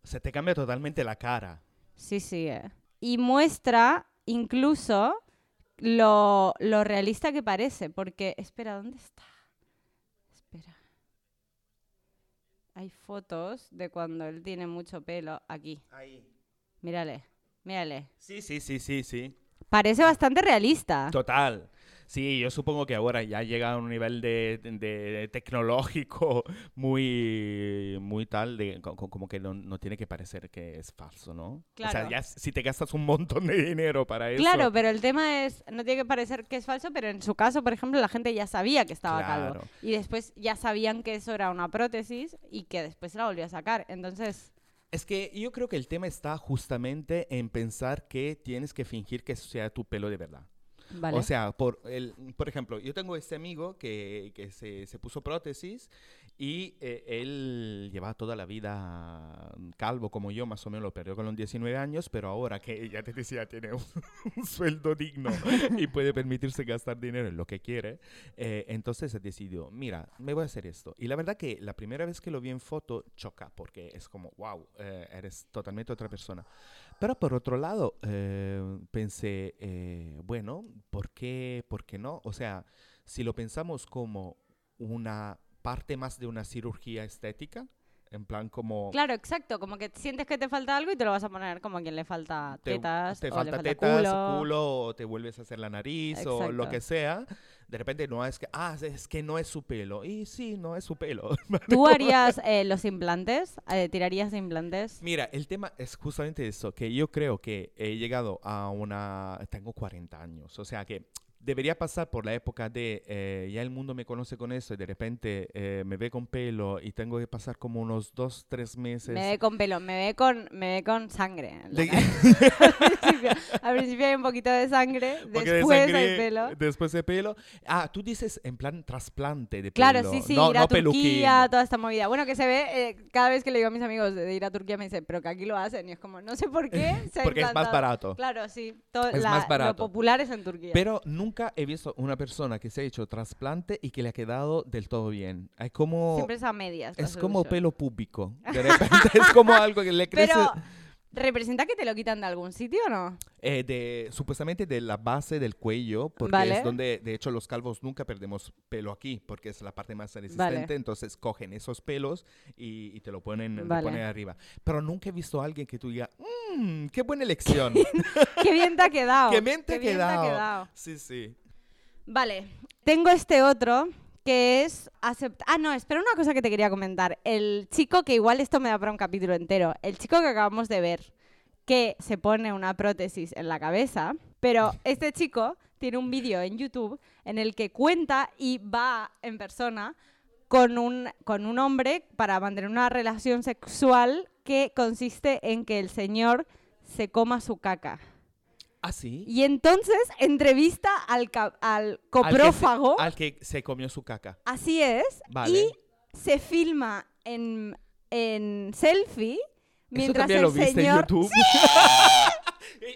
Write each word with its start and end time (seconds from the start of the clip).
Se 0.03 0.21
te 0.21 0.33
cambia 0.33 0.55
totalmente 0.55 1.05
la 1.05 1.17
cara. 1.17 1.63
Sí, 1.95 2.19
sí. 2.19 2.49
eh. 2.49 2.71
Y 2.99 3.19
muestra 3.19 4.07
incluso 4.27 5.15
lo, 5.83 6.55
lo 6.61 6.85
realista 6.85 7.33
que 7.33 7.43
parece. 7.43 7.91
Porque, 7.91 8.35
espera, 8.39 8.77
¿dónde 8.77 8.97
está? 8.97 9.25
Espera. 10.33 10.77
Hay 12.75 12.89
fotos 12.89 13.69
de 13.71 13.91
cuando 13.91 14.27
él 14.27 14.43
tiene 14.43 14.67
mucho 14.67 15.03
pelo 15.03 15.43
aquí. 15.49 15.83
Ahí. 15.91 16.25
Mírale, 16.81 17.25
mírale. 17.65 18.09
Sí, 18.17 18.41
sí, 18.41 18.61
sí, 18.61 18.79
sí, 18.79 19.03
sí. 19.03 19.37
Parece 19.69 20.03
bastante 20.03 20.41
realista. 20.41 21.11
Total. 21.11 21.69
Sí, 22.07 22.39
yo 22.39 22.51
supongo 22.51 22.85
que 22.85 22.95
ahora 22.95 23.23
ya 23.23 23.43
llega 23.43 23.73
a 23.73 23.79
un 23.79 23.89
nivel 23.89 24.21
de, 24.21 24.61
de 24.63 25.29
tecnológico 25.33 26.45
muy, 26.75 27.03
muy 28.23 28.27
tal, 28.27 28.57
de, 28.57 28.81
co- 28.81 28.95
co- 28.97 29.11
como 29.11 29.27
que 29.29 29.41
no, 29.41 29.53
no 29.55 29.79
tiene 29.79 29.97
que 29.97 30.07
parecer 30.07 30.49
que 30.51 30.79
es 30.79 30.93
falso, 30.93 31.35
¿no? 31.35 31.47
O 31.55 31.65
sea, 31.77 31.91
Claro. 31.91 32.11
ya 32.11 32.23
si 32.23 32.53
te 32.53 32.63
gastas 32.63 32.95
un 32.95 33.05
montón 33.05 33.47
de 33.49 33.61
dinero 33.63 34.07
para 34.07 34.31
eso. 34.31 34.41
Claro, 34.43 34.73
pero 34.73 34.89
el 34.89 35.01
tema 35.01 35.45
es, 35.45 35.65
no 35.73 35.85
tiene 35.85 36.03
que 36.03 36.07
parecer 36.07 36.45
que 36.47 36.57
es 36.57 36.65
falso, 36.67 36.91
pero 36.93 37.09
en 37.09 37.21
su 37.23 37.35
caso, 37.35 37.63
por 37.63 37.73
ejemplo, 37.73 38.01
la 38.01 38.09
gente 38.09 38.33
ya 38.33 38.47
sabía 38.47 38.85
que 38.85 38.93
estaba 38.93 39.23
calvo. 39.23 39.53
Claro. 39.55 39.69
Y 39.83 39.93
después 39.93 40.33
ya 40.37 40.55
sabían 40.57 41.03
que 41.03 41.15
eso 41.17 41.35
era 41.35 41.51
una 41.51 41.69
prótesis 41.69 42.37
y 42.51 42.65
que 42.65 42.83
después 42.83 43.13
se 43.13 43.19
la 43.19 43.27
volvió 43.27 43.45
a 43.45 43.49
sacar. 43.49 43.85
Entonces, 43.89 44.53
Es 44.93 45.05
que 45.07 45.31
yo 45.35 45.51
creo 45.53 45.69
que 45.69 45.77
el 45.77 45.89
tema 45.89 46.07
está 46.07 46.37
justamente 46.39 47.27
en 47.37 47.49
pensar 47.49 48.07
que 48.09 48.37
tienes 48.37 48.73
que 48.75 48.85
fingir 48.85 49.25
que 49.25 49.33
eso 49.33 49.49
sea 49.49 49.71
tu 49.71 49.85
pelo 49.85 50.11
de 50.11 50.17
verdad. 50.19 50.47
Vale. 50.95 51.17
O 51.17 51.23
sea, 51.23 51.53
por, 51.53 51.81
el, 51.87 52.13
por 52.37 52.51
ejemplo, 52.51 52.79
yo 52.79 52.93
tengo 52.93 53.17
este 53.17 53.35
amigo 53.35 53.79
que, 53.79 54.33
que 54.35 54.51
se, 54.51 54.87
se 54.87 54.99
puso 54.99 55.23
prótesis 55.23 55.89
y 56.39 56.75
eh, 56.81 57.05
él 57.07 57.91
lleva 57.93 58.15
toda 58.15 58.35
la 58.35 58.47
vida 58.47 59.55
calvo 59.77 60.11
como 60.11 60.31
yo, 60.31 60.47
más 60.47 60.67
o 60.67 60.71
menos 60.71 60.83
lo 60.83 60.93
perdió 60.93 61.15
con 61.15 61.27
los 61.27 61.37
19 61.37 61.77
años, 61.77 62.09
pero 62.09 62.29
ahora 62.29 62.61
que 62.61 62.89
ya 62.89 63.03
te 63.03 63.13
decía, 63.13 63.47
tiene 63.47 63.73
un, 63.73 63.83
un 64.37 64.47
sueldo 64.47 64.95
digno 64.95 65.31
y 65.79 65.87
puede 65.87 66.13
permitirse 66.13 66.65
gastar 66.65 66.99
dinero 66.99 67.29
en 67.29 67.37
lo 67.37 67.47
que 67.47 67.61
quiere, 67.61 68.01
eh, 68.37 68.65
entonces 68.69 69.21
decidió, 69.23 69.71
mira, 69.71 70.09
me 70.19 70.35
voy 70.35 70.43
a 70.43 70.47
hacer 70.47 70.67
esto. 70.67 70.95
Y 70.99 71.09
la 71.09 71.17
verdad 71.17 71.37
que 71.37 71.59
la 71.61 71.75
primera 71.75 72.07
vez 72.07 72.21
que 72.21 72.31
lo 72.31 72.41
vi 72.41 72.51
en 72.51 72.61
foto 72.61 73.05
choca, 73.17 73.51
porque 73.55 73.91
es 73.95 74.09
como, 74.09 74.33
wow, 74.37 74.69
eh, 74.79 75.09
eres 75.13 75.47
totalmente 75.51 75.93
otra 75.93 76.09
persona. 76.09 76.45
Pero 76.99 77.19
por 77.19 77.35
otro 77.35 77.57
lado, 77.57 77.97
eh, 78.03 78.79
pensé, 78.91 79.55
eh, 79.59 80.21
bueno, 80.25 80.65
¿por 80.91 81.11
qué, 81.11 81.65
¿por 81.69 81.85
qué 81.85 81.99
no? 81.99 82.21
O 82.25 82.33
sea, 82.33 82.65
si 83.05 83.25
lo 83.25 83.35
pensamos 83.35 83.87
como 83.87 84.37
una 84.79 85.39
parte 85.63 85.97
más 85.97 86.19
de 86.19 86.27
una 86.27 86.45
cirugía 86.45 87.05
estética, 87.05 87.67
en 88.11 88.27
plan 88.27 88.49
como... 88.49 88.91
Claro, 88.91 89.15
exacto, 89.15 89.59
como 89.59 89.79
que 89.79 89.91
sientes 89.95 90.27
que 90.27 90.37
te 90.37 90.49
falta 90.49 90.77
algo 90.77 90.93
y 90.93 90.97
te 90.97 91.05
lo 91.05 91.11
vas 91.11 91.25
a 91.25 91.31
poner 91.31 91.61
como 91.61 91.79
a 91.79 91.83
quien 91.83 91.97
le 91.97 92.05
falta 92.05 92.59
te, 92.63 92.73
tetas, 92.75 93.21
te 93.21 93.31
o 93.31 93.35
falta 93.35 93.45
le 93.45 93.57
falta 93.57 93.71
tetas, 93.71 94.39
culo. 94.39 94.81
o 94.81 94.95
te 94.95 95.05
vuelves 95.05 95.39
a 95.39 95.43
hacer 95.43 95.59
la 95.59 95.71
nariz 95.71 96.25
o 96.27 96.53
lo 96.53 96.65
Exacto. 96.65 96.71
que 96.71 96.81
sea, 96.81 97.27
de 97.69 97.79
repente 97.79 98.07
no 98.07 98.25
es 98.25 98.39
que, 98.39 98.47
ah, 98.53 98.77
es 98.81 99.09
que 99.09 99.23
no 99.23 99.39
es 99.39 99.49
su 99.49 99.63
pelo. 99.63 100.05
Y 100.05 100.27
sí, 100.27 100.59
no 100.59 100.77
es 100.77 100.85
su 100.85 100.97
pelo. 100.97 101.31
¿Tú 101.69 101.87
harías 101.87 102.39
eh, 102.45 102.65
los 102.65 102.85
implantes? 102.85 103.55
Eh, 103.71 103.89
¿Tirarías 103.89 104.35
implantes? 104.35 105.01
Mira, 105.03 105.25
el 105.33 105.47
tema 105.47 105.73
es 105.79 105.97
justamente 105.97 106.47
eso, 106.47 106.73
que 106.73 106.93
yo 106.93 107.11
creo 107.11 107.39
que 107.39 107.73
he 107.77 107.97
llegado 107.97 108.41
a 108.43 108.69
una... 108.69 109.41
Tengo 109.49 109.73
40 109.73 110.21
años, 110.21 110.59
o 110.59 110.65
sea 110.67 110.85
que 110.85 111.07
debería 111.43 111.77
pasar 111.77 112.09
por 112.09 112.25
la 112.25 112.33
época 112.35 112.69
de 112.69 113.03
eh, 113.07 113.51
ya 113.53 113.63
el 113.63 113.71
mundo 113.71 113.95
me 113.95 114.05
conoce 114.05 114.37
con 114.37 114.53
eso 114.53 114.75
y 114.75 114.77
de 114.77 114.87
repente 114.87 115.49
eh, 115.55 115.83
me 115.85 115.97
ve 115.97 116.11
con 116.11 116.27
pelo 116.27 116.79
y 116.81 116.93
tengo 116.93 117.19
que 117.19 117.27
pasar 117.27 117.59
como 117.59 117.81
unos 117.81 118.15
dos, 118.15 118.47
tres 118.49 118.77
meses. 118.79 119.11
Me 119.15 119.31
ve 119.33 119.39
con 119.39 119.59
pelo, 119.59 119.81
me 119.81 120.07
ve 120.07 120.15
con, 120.15 120.49
me 120.53 120.75
ve 120.75 120.85
con 120.85 121.11
sangre. 121.11 121.63
de- 121.71 121.91
al, 122.61 122.73
principio, 123.01 123.31
al 123.63 123.77
principio 123.77 124.07
hay 124.07 124.15
un 124.15 124.23
poquito 124.23 124.51
de 124.51 124.69
sangre, 124.69 125.17
porque 125.33 125.51
de 125.51 125.57
después 125.57 125.81
sangre- 125.81 125.99
hay 126.13 126.17
pelo. 126.17 126.51
Después 126.57 126.93
de 126.93 127.03
pelo. 127.03 127.37
Ah, 127.67 127.91
tú 127.93 128.03
dices 128.03 128.41
en 128.45 128.57
plan 128.57 128.85
trasplante 128.85 129.63
de 129.63 129.73
Claro, 129.73 130.01
pelo. 130.01 130.13
sí, 130.13 130.23
sí, 130.23 130.35
no, 130.37 130.51
ir 130.51 130.57
a 130.59 130.61
no 130.61 130.69
Turquía, 130.69 130.83
peluquín. 130.93 131.51
toda 131.51 131.63
esta 131.63 131.79
movida. 131.79 132.07
Bueno, 132.09 132.25
que 132.27 132.37
se 132.37 132.47
ve, 132.47 132.65
eh, 132.91 132.97
cada 133.13 133.29
vez 133.31 133.43
que 133.43 133.51
le 133.51 133.59
digo 133.59 133.69
a 133.69 133.71
mis 133.71 133.83
amigos 133.83 134.15
de, 134.15 134.23
de 134.25 134.35
ir 134.35 134.45
a 134.45 134.51
Turquía 134.51 134.77
me 134.77 134.85
dicen, 134.85 135.05
pero 135.05 135.21
que 135.21 135.29
aquí 135.29 135.45
lo 135.45 135.57
hacen. 135.57 135.89
Y 135.89 135.93
es 135.93 135.99
como, 135.99 136.21
no 136.21 136.37
sé 136.37 136.49
por 136.49 136.71
qué 136.71 136.95
se 137.13 137.23
Porque 137.23 137.41
es 137.41 137.53
más 137.55 137.73
barato. 137.73 138.15
Claro, 138.15 138.49
sí. 138.49 138.75
todo- 138.93 139.09
Es 139.11 139.23
la- 139.23 139.31
más 139.31 139.49
barato. 139.49 139.83
Lo 139.83 139.89
popular 139.89 140.21
es 140.21 140.31
en 140.31 140.45
Turquía. 140.45 140.71
Pero 140.73 141.01
nunca 141.05 141.32
he 141.57 141.67
visto 141.67 141.95
una 141.97 142.17
persona 142.17 142.59
que 142.59 142.71
se 142.71 142.81
ha 142.81 142.85
hecho 142.85 143.07
trasplante 143.07 143.79
y 143.83 143.91
que 143.91 144.03
le 144.03 144.11
ha 144.11 144.13
quedado 144.13 144.63
del 144.63 144.89
todo 144.89 145.09
bien. 145.09 145.51
Hay 145.57 145.71
como... 145.71 146.17
Siempre 146.17 146.37
es 146.37 146.43
a 146.43 146.53
medias. 146.53 146.99
Es 146.99 147.17
como 147.17 147.45
pelo 147.45 147.73
púbico. 147.73 148.35
De 148.53 148.63
repente 148.63 149.11
es 149.15 149.29
como 149.33 149.53
algo 149.53 149.83
que 149.83 149.93
le 149.93 150.09
crece 150.09 150.33
Pero, 150.35 150.53
¿representa 151.13 151.67
que 151.67 151.75
te 151.77 151.85
lo 151.85 151.95
quitan 151.95 152.21
de 152.21 152.27
algún 152.27 152.53
sitio 152.53 152.81
o 152.87 152.91
no? 152.91 153.19
eh, 153.45 153.65
de, 153.65 154.09
supuestamente 154.13 154.67
de 154.67 154.81
la 154.81 154.97
base 154.97 155.39
del 155.41 155.57
cuello, 155.57 156.09
porque 156.11 156.31
Vale. 156.33 156.59
es 156.59 156.65
donde, 156.65 157.01
de 157.03 157.15
hecho, 157.15 157.31
los 157.31 157.47
calvos 157.49 157.83
nunca 157.83 158.05
perdemos 158.05 158.53
pelo 158.69 158.93
aquí, 158.93 159.21
porque 159.27 159.49
es 159.49 159.61
la 159.63 159.75
parte 159.75 159.95
más 159.95 160.15
resistente. 160.15 160.61
Vale. 160.61 160.75
Entonces 160.75 161.17
cogen 161.17 161.53
esos 161.53 161.81
pelos 161.81 162.25
y, 162.57 162.93
y 162.95 163.01
te 163.01 163.11
lo 163.11 163.21
ponen, 163.21 163.71
arriba. 163.71 164.37
Pero 164.63 164.81
nunca 164.81 165.09
he 165.09 165.13
visto 165.13 165.43
a 165.43 165.45
alguien 165.45 165.67
que 165.67 165.79
tú 165.79 165.91
digas, 165.91 166.09
mmm, 166.57 166.87
qué 166.87 167.03
buena 167.03 167.25
elección. 167.25 167.75
Qué 168.43 168.53
bien 168.53 168.77
te 168.77 168.83
ha 168.83 168.91
quedado. 168.91 169.31
Qué 169.33 169.41
bien 169.41 169.65
te 169.65 169.75
ha 169.75 169.79
bien 169.79 169.95
quedado. 169.95 170.23
quedado. 170.23 170.69
sí, 170.75 170.99
sí. 170.99 171.35
Vale, 172.07 172.47
tengo 172.85 173.09
este 173.11 173.43
otro 173.43 173.89
que 174.25 174.65
es 174.65 174.91
aceptar... 175.01 175.47
Ah, 175.49 175.59
no, 175.59 175.73
espera 175.73 176.01
una 176.01 176.15
cosa 176.17 176.35
que 176.35 176.43
te 176.43 176.51
quería 176.51 176.71
comentar. 176.71 177.19
El 177.25 177.69
chico, 177.71 178.03
que 178.03 178.15
igual 178.15 178.41
esto 178.41 178.61
me 178.61 178.69
da 178.69 178.79
para 178.79 178.93
un 178.93 178.99
capítulo 178.99 179.35
entero, 179.35 179.75
el 179.83 179.99
chico 179.99 180.21
que 180.21 180.29
acabamos 180.29 180.69
de 180.69 180.81
ver, 180.81 181.13
que 181.65 181.97
se 181.99 182.19
pone 182.19 182.53
una 182.53 182.75
prótesis 182.75 183.33
en 183.37 183.49
la 183.49 183.59
cabeza, 183.59 184.15
pero 184.41 184.73
este 184.85 185.13
chico 185.13 185.57
tiene 185.79 185.99
un 185.99 186.11
vídeo 186.11 186.41
en 186.41 186.59
YouTube 186.59 187.01
en 187.25 187.39
el 187.39 187.55
que 187.55 187.71
cuenta 187.71 188.31
y 188.39 188.59
va 188.59 189.11
en 189.23 189.39
persona 189.39 189.97
con 190.49 190.79
un, 190.79 191.09
con 191.25 191.47
un 191.47 191.59
hombre 191.59 192.05
para 192.17 192.39
mantener 192.39 192.71
una 192.71 192.89
relación 192.89 193.43
sexual 193.43 194.29
que 194.45 194.73
consiste 194.77 195.41
en 195.51 195.65
que 195.65 195.79
el 195.79 195.89
señor 195.89 196.47
se 196.85 197.09
coma 197.09 197.41
su 197.41 197.57
caca. 197.57 197.99
¿Ah, 198.83 198.91
sí? 198.93 199.25
Y 199.29 199.45
entonces 199.45 199.97
entrevista 200.19 200.91
al, 201.09 201.31
ca- 201.31 201.57
al 201.61 201.85
Al 201.85 201.99
que 201.99 202.01
se- 202.01 202.11
coprófago. 202.11 202.99
Al 203.01 203.15
que 203.15 203.39
se 203.41 203.63
comió 203.63 203.89
su 203.89 204.03
caca. 204.03 204.39
Así 204.45 204.83
es. 204.83 205.23
Vale. 205.31 205.57
Y 205.59 205.73
se 206.17 206.39
filma 206.41 207.07
en, 207.25 207.79
en 208.11 208.73
selfie 208.75 209.35
Eso 209.35 209.41
mientras 209.91 210.23
también 210.23 210.39
el 210.39 210.43
lo 210.45 210.51
viste 210.51 210.69
en 210.71 210.75
señor... 210.75 211.01
YouTube. 211.07 211.31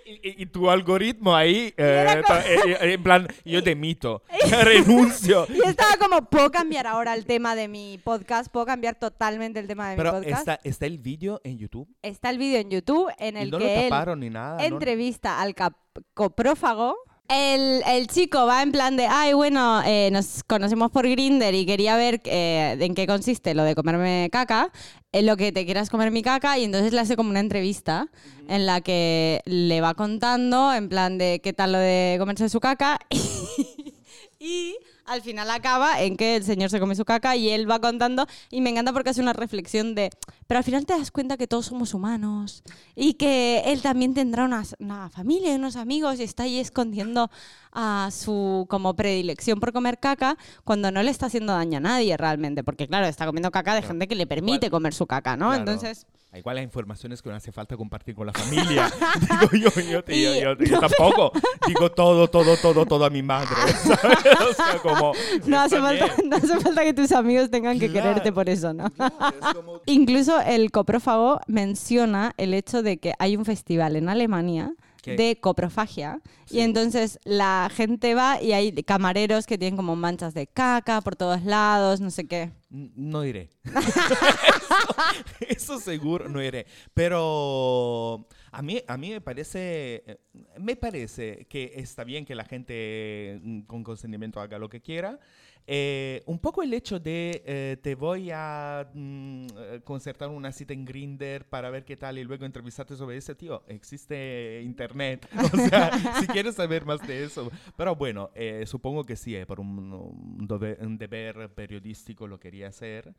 y, 0.05 0.13
y- 0.31 0.43
y 0.43 0.47
tu 0.47 0.71
algoritmo 0.71 1.35
ahí, 1.35 1.73
eh, 1.77 2.23
eh, 2.29 2.77
eh, 2.81 2.93
en 2.95 3.03
plan, 3.03 3.29
yo 3.45 3.63
te 3.63 3.75
mito, 3.75 4.23
renuncio. 4.63 5.47
Y 5.55 5.61
estaba 5.69 5.97
como, 5.99 6.29
¿puedo 6.29 6.51
cambiar 6.51 6.87
ahora 6.87 7.15
el 7.15 7.25
tema 7.27 7.55
de 7.55 7.69
mi 7.69 7.99
podcast? 8.03 8.51
¿Puedo 8.51 8.67
cambiar 8.67 8.97
totalmente 8.97 9.61
el 9.61 9.67
tema 9.67 9.91
de 9.91 9.97
mi 9.97 10.03
Pero 10.03 10.13
podcast? 10.13 10.39
está, 10.41 10.61
está 10.65 10.87
el 10.87 10.99
vídeo 10.99 11.41
en 11.45 11.59
YouTube 11.59 11.89
Está 12.03 12.31
el 12.31 12.39
vídeo 12.39 12.59
en 12.61 12.71
YouTube 12.71 13.11
en 13.19 13.37
y 13.37 13.41
el 13.41 13.51
no 13.51 13.59
lo 13.59 13.65
que 13.65 13.85
él 13.85 13.91
taparon 13.91 14.21
ni 14.21 14.31
nada. 14.31 14.57
¿no? 14.59 14.65
entrevista 14.65 15.41
al 15.41 15.55
cap- 15.55 15.75
coprófago. 16.15 16.97
El, 17.29 17.83
el 17.87 18.07
chico 18.07 18.47
va 18.47 18.63
en 18.63 18.71
plan 18.71 18.97
de, 18.97 19.07
ay, 19.07 19.33
bueno, 19.33 19.83
eh, 19.85 20.11
nos 20.13 20.45
conocemos 20.45 20.93
por 20.93 21.09
Grinder 21.09 21.55
y 21.55 21.67
quería 21.67 21.97
ver 21.97 22.21
eh, 22.25 22.77
en 22.79 22.95
qué 22.95 23.07
consiste 23.07 23.55
lo 23.55 23.65
de 23.65 23.75
comerme 23.75 24.29
caca, 24.31 24.71
en 25.11 25.27
lo 25.27 25.37
que 25.37 25.51
te 25.51 25.65
quieras 25.65 25.91
comer 25.91 26.13
mi 26.13 26.23
caca, 26.23 26.57
y 26.57 26.65
entonces 26.65 26.93
le 26.93 27.01
hace 27.01 27.17
como 27.17 27.31
una 27.31 27.41
entrevista 27.41 28.09
en 28.49 28.65
la 28.65 28.81
que 28.81 29.41
le 29.45 29.81
va 29.81 29.95
contando 29.95 30.73
en 30.73 30.89
plan 30.89 31.19
de 31.19 31.41
qué 31.43 31.53
tal 31.53 31.73
lo 31.73 31.79
de 31.79 32.17
comerse 32.21 32.49
su 32.49 32.61
caca 32.61 33.01
y 34.39 34.77
al 35.07 35.23
final 35.23 35.51
acaba 35.51 36.01
en 36.03 36.17
que 36.17 36.37
el 36.37 36.45
señor 36.45 36.71
se 36.71 36.81
come 36.81 36.95
su 36.95 37.05
caca 37.05 37.37
y 37.37 37.51
él 37.51 37.71
va 37.71 37.81
contando 37.81 38.27
y 38.51 38.61
me 38.61 38.71
encanta 38.71 38.93
porque 38.93 39.11
hace 39.11 39.21
una 39.21 39.33
reflexión 39.33 39.95
de, 39.95 40.11
pero 40.47 40.59
al 40.59 40.65
final 40.65 40.85
te 40.87 40.97
das 40.99 41.11
cuenta 41.11 41.37
que 41.37 41.47
todos 41.47 41.67
somos 41.67 41.95
humanos 41.95 42.63
y 42.95 43.15
que 43.15 43.63
él 43.67 43.83
también 43.83 44.15
tendrá 44.15 44.45
una, 44.45 44.63
una 44.79 45.09
familia 45.11 45.53
y 45.53 45.57
unos 45.57 45.77
amigos 45.77 46.21
y 46.21 46.25
está 46.25 46.45
ahí 46.45 46.59
escondiendo 46.59 47.31
a 47.73 48.11
su 48.11 48.67
como 48.69 48.95
predilección 48.95 49.61
por 49.61 49.73
comer 49.73 49.99
caca 49.99 50.37
cuando 50.65 50.91
no 50.91 51.03
le 51.03 51.11
está 51.11 51.27
haciendo 51.27 51.53
daño 51.53 51.79
a 51.79 51.81
nadie 51.81 52.17
realmente, 52.17 52.65
porque 52.65 52.89
claro, 52.89 53.07
está 53.07 53.27
comiendo 53.27 53.51
caca 53.51 53.75
de 53.75 53.83
gente 53.83 54.09
que 54.09 54.15
le 54.15 54.27
permite 54.27 54.71
comer 54.71 54.95
su 54.95 55.07
caca, 55.07 55.37
¿no? 55.37 55.49
Claro. 55.49 55.61
Entonces, 55.61 56.07
Igual 56.39 56.59
hay 56.59 56.65
informaciones 56.65 57.23
que 57.23 57.31
no 57.31 57.37
hace 57.37 57.53
falta 57.53 57.77
compartir 57.77 58.15
con 58.15 58.27
la 58.27 58.33
familia. 58.33 58.91
digo 59.53 59.71
yo, 59.71 59.81
yo, 59.83 60.05
te- 60.05 60.21
yo- 60.21 60.35
Y- 60.35 60.41
yo- 60.41 60.55
yo 60.59 60.81
tampoco. 60.81 61.33
Digo 61.67 61.91
todo, 61.93 62.29
todo, 62.29 62.57
todo, 62.57 62.85
todo 62.87 63.05
a 63.05 63.11
mi 63.11 63.23
madre. 63.23 63.49
¿sabes? 63.83 64.19
O 64.51 64.53
sea, 64.55 64.79
como... 64.83 65.13
no 65.47 65.61
hace, 65.61 65.81
falta, 65.81 66.07
no 66.25 66.37
hace 66.37 66.61
falta 66.61 66.85
que 66.85 66.95
tus 66.95 67.13
amigos 67.13 67.51
tengan 67.51 67.79
que 67.79 67.91
Claro. 67.91 68.09
quererte 68.11 68.33
por 68.33 68.49
eso, 68.49 68.73
¿no? 68.73 68.93
No, 68.99 69.07
es 69.07 69.55
como- 69.55 69.81
Incluso 69.87 70.41
el 70.41 70.71
coprófago 70.71 71.41
menciona 71.47 72.33
el 72.37 72.55
hecho 72.55 72.83
de 72.83 72.99
que 72.99 73.13
hay 73.19 73.37
un 73.37 73.45
festival 73.45 73.97
en 73.97 74.09
Alemania 74.09 74.73
¿Qué? 75.07 75.17
de 75.17 75.39
coprofagia 75.41 76.21
Sí. 76.47 76.59
y 76.59 76.61
entonces 76.61 77.19
la 77.25 77.71
gente 77.75 78.15
va 78.15 78.43
y 78.43 78.53
hay 78.53 78.73
camareros 78.83 79.47
que 79.47 79.57
tienen 79.59 79.77
como 79.77 79.97
manchas 79.97 80.35
de 80.35 80.47
caca 80.47 81.01
por 81.01 81.17
todos 81.17 81.45
lados, 81.45 82.01
no 82.01 82.11
sé 82.11 82.27
qué. 82.27 82.51
No 82.71 83.25
iré. 83.25 83.51
eso, 85.49 85.75
eso 85.75 85.81
seguro 85.81 86.29
no 86.29 86.43
iré. 86.43 86.67
Pero 86.95 88.27
a 88.51 88.63
mí, 88.63 88.83
a 88.87 88.97
mí 88.97 89.11
me 89.11 89.21
parece, 89.21 90.03
eh, 90.07 90.19
me 90.59 90.77
parece 90.77 91.47
que 91.49 91.73
está 91.77 92.05
bien 92.05 92.25
que 92.25 92.35
la 92.35 92.45
gente 92.45 93.39
mm, 93.43 93.61
con 93.63 93.85
consentimiento 93.85 94.41
haga 94.41 94.59
lo 94.59 94.69
que 94.69 94.81
quiera. 94.81 95.19
Eh, 95.69 96.23
un 96.27 96.39
poco 96.39 96.63
el 96.63 96.73
hecho 96.73 97.01
de 97.01 97.43
eh, 97.45 97.77
te 97.83 97.97
voy 97.97 98.31
a 98.33 98.89
mm, 98.95 99.47
eh, 99.57 99.81
concertar 99.83 100.29
una 100.29 100.53
cita 100.53 100.73
en 100.73 100.85
Grinder 100.85 101.45
para 101.45 101.71
ver 101.71 101.85
qué 101.85 101.97
tal 101.97 102.19
y 102.19 102.25
luego 102.25 102.45
entrevistarte 102.45 102.97
sobre 102.97 103.17
ese 103.17 103.35
tío. 103.35 103.63
Existe 103.69 104.63
internet. 104.65 105.29
O 105.57 105.69
sea, 105.69 105.91
si 106.21 106.27
quieres 106.27 106.55
saber 106.55 106.85
más 106.85 107.05
de 107.07 107.25
eso. 107.25 107.51
Pero 107.77 107.97
bueno, 107.97 108.31
eh, 108.35 108.65
supongo 108.67 109.05
que 109.05 109.17
sí, 109.17 109.37
por 109.47 109.61
un 109.61 110.97
deber 110.99 111.49
periodístico 111.55 112.27
lo 112.27 112.39
quería 112.39 112.69
hacer. 112.69 113.15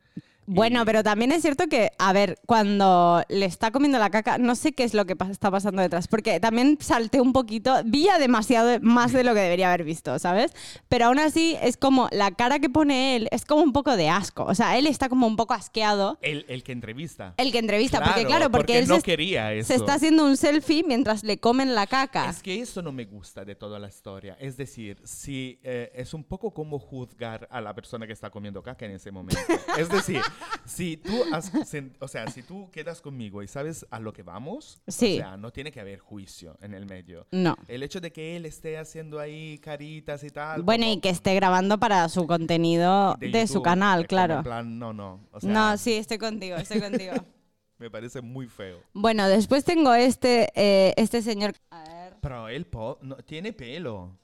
Bueno, 0.48 0.84
pero 0.84 1.02
también 1.02 1.32
es 1.32 1.42
cierto 1.42 1.66
que, 1.68 1.90
a 1.98 2.12
ver, 2.12 2.38
cuando 2.46 3.22
le 3.28 3.46
está 3.46 3.70
comiendo 3.70 3.98
la 3.98 4.10
caca, 4.10 4.38
no 4.38 4.54
sé 4.54 4.72
qué 4.72 4.84
es 4.84 4.94
lo 4.94 5.04
que 5.04 5.14
está 5.30 5.50
pasando 5.50 5.82
detrás, 5.82 6.08
porque 6.08 6.40
también 6.40 6.78
salté 6.80 7.20
un 7.20 7.32
poquito, 7.32 7.74
vi 7.84 8.08
demasiado 8.18 8.80
más 8.80 9.12
de 9.12 9.24
lo 9.24 9.34
que 9.34 9.40
debería 9.40 9.68
haber 9.68 9.84
visto, 9.84 10.18
¿sabes? 10.18 10.52
Pero 10.88 11.06
aún 11.06 11.18
así 11.18 11.56
es 11.62 11.76
como 11.76 12.08
la 12.10 12.30
cara 12.30 12.58
que 12.58 12.70
pone 12.70 13.16
él 13.16 13.28
es 13.30 13.44
como 13.44 13.62
un 13.62 13.72
poco 13.72 13.96
de 13.96 14.08
asco, 14.08 14.44
o 14.44 14.54
sea, 14.54 14.78
él 14.78 14.86
está 14.86 15.08
como 15.08 15.26
un 15.26 15.36
poco 15.36 15.52
asqueado. 15.54 16.18
El, 16.22 16.46
el 16.48 16.62
que 16.62 16.72
entrevista. 16.72 17.34
El 17.36 17.52
que 17.52 17.58
entrevista, 17.58 17.98
porque 18.02 18.24
Claro, 18.24 18.28
claro, 18.28 18.50
porque, 18.50 18.58
porque 18.58 18.78
él 18.78 18.88
no 18.88 18.96
se, 18.96 19.02
quería 19.02 19.52
eso. 19.52 19.68
se 19.68 19.74
está 19.74 19.94
haciendo 19.94 20.24
un 20.24 20.36
selfie 20.36 20.82
mientras 20.82 21.22
le 21.24 21.38
comen 21.38 21.74
la 21.74 21.86
caca. 21.86 22.30
Es 22.30 22.42
que 22.42 22.60
eso 22.60 22.82
no 22.82 22.92
me 22.92 23.04
gusta 23.04 23.44
de 23.44 23.54
toda 23.54 23.78
la 23.78 23.88
historia. 23.88 24.36
Es 24.40 24.56
decir, 24.56 25.00
si 25.04 25.58
eh, 25.62 25.92
es 25.94 26.14
un 26.14 26.24
poco 26.24 26.52
como 26.52 26.78
juzgar 26.78 27.48
a 27.50 27.60
la 27.60 27.74
persona 27.74 28.06
que 28.06 28.12
está 28.12 28.30
comiendo 28.30 28.62
caca 28.62 28.86
en 28.86 28.92
ese 28.92 29.10
momento. 29.10 29.40
es 29.78 29.88
decir, 29.88 30.22
si 30.64 30.96
tú 30.96 31.24
has 31.32 31.52
o 32.00 32.08
sea, 32.08 32.26
si 32.28 32.42
tú 32.42 32.70
quedas 32.70 33.00
conmigo 33.00 33.42
y 33.42 33.48
sabes 33.48 33.86
a 33.90 33.98
lo 34.00 34.12
que 34.12 34.22
vamos, 34.22 34.80
Sí. 34.86 35.14
o 35.14 35.18
sea, 35.18 35.36
no 35.36 35.50
tiene 35.50 35.72
que 35.72 35.80
haber 35.80 35.98
juicio 35.98 36.56
en 36.60 36.74
el 36.74 36.86
medio. 36.86 37.26
No. 37.30 37.56
El 37.66 37.82
hecho 37.82 38.00
de 38.00 38.12
que 38.12 38.36
él 38.36 38.46
esté 38.46 38.78
haciendo 38.78 39.18
ahí 39.18 39.58
caritas 39.58 40.22
y 40.24 40.30
tal. 40.30 40.62
Bueno, 40.62 40.84
como 40.84 40.94
y 40.94 41.00
que 41.00 41.10
esté 41.10 41.34
grabando 41.34 41.78
para 41.78 42.08
su 42.08 42.26
contenido 42.26 43.16
de, 43.18 43.46
su 43.46 43.54
YouTube, 43.54 43.64
canal, 43.64 44.00
es 44.00 44.06
como 44.06 44.08
claro. 44.08 44.36
en 44.36 44.42
plan, 44.42 44.78
no, 44.78 44.92
no. 44.92 45.20
O 45.32 45.40
sea, 45.40 45.50
no, 45.50 45.76
sí, 45.76 45.94
estoy 45.94 46.18
contigo, 46.18 46.56
estoy 46.56 46.80
contigo. 46.80 47.12
Me 47.78 47.90
parece 47.90 48.20
muy 48.20 48.48
feo. 48.48 48.82
bueno, 48.92 49.28
después 49.28 49.64
tengo 49.64 49.94
este, 49.94 50.48
eh, 50.56 50.94
este 50.96 51.22
señor. 51.22 51.54
A 51.70 51.84
ver. 51.84 52.16
Pero 52.20 52.48
él 52.48 52.66
no, 53.02 53.16
tiene 53.18 53.52
pelo. 53.52 54.18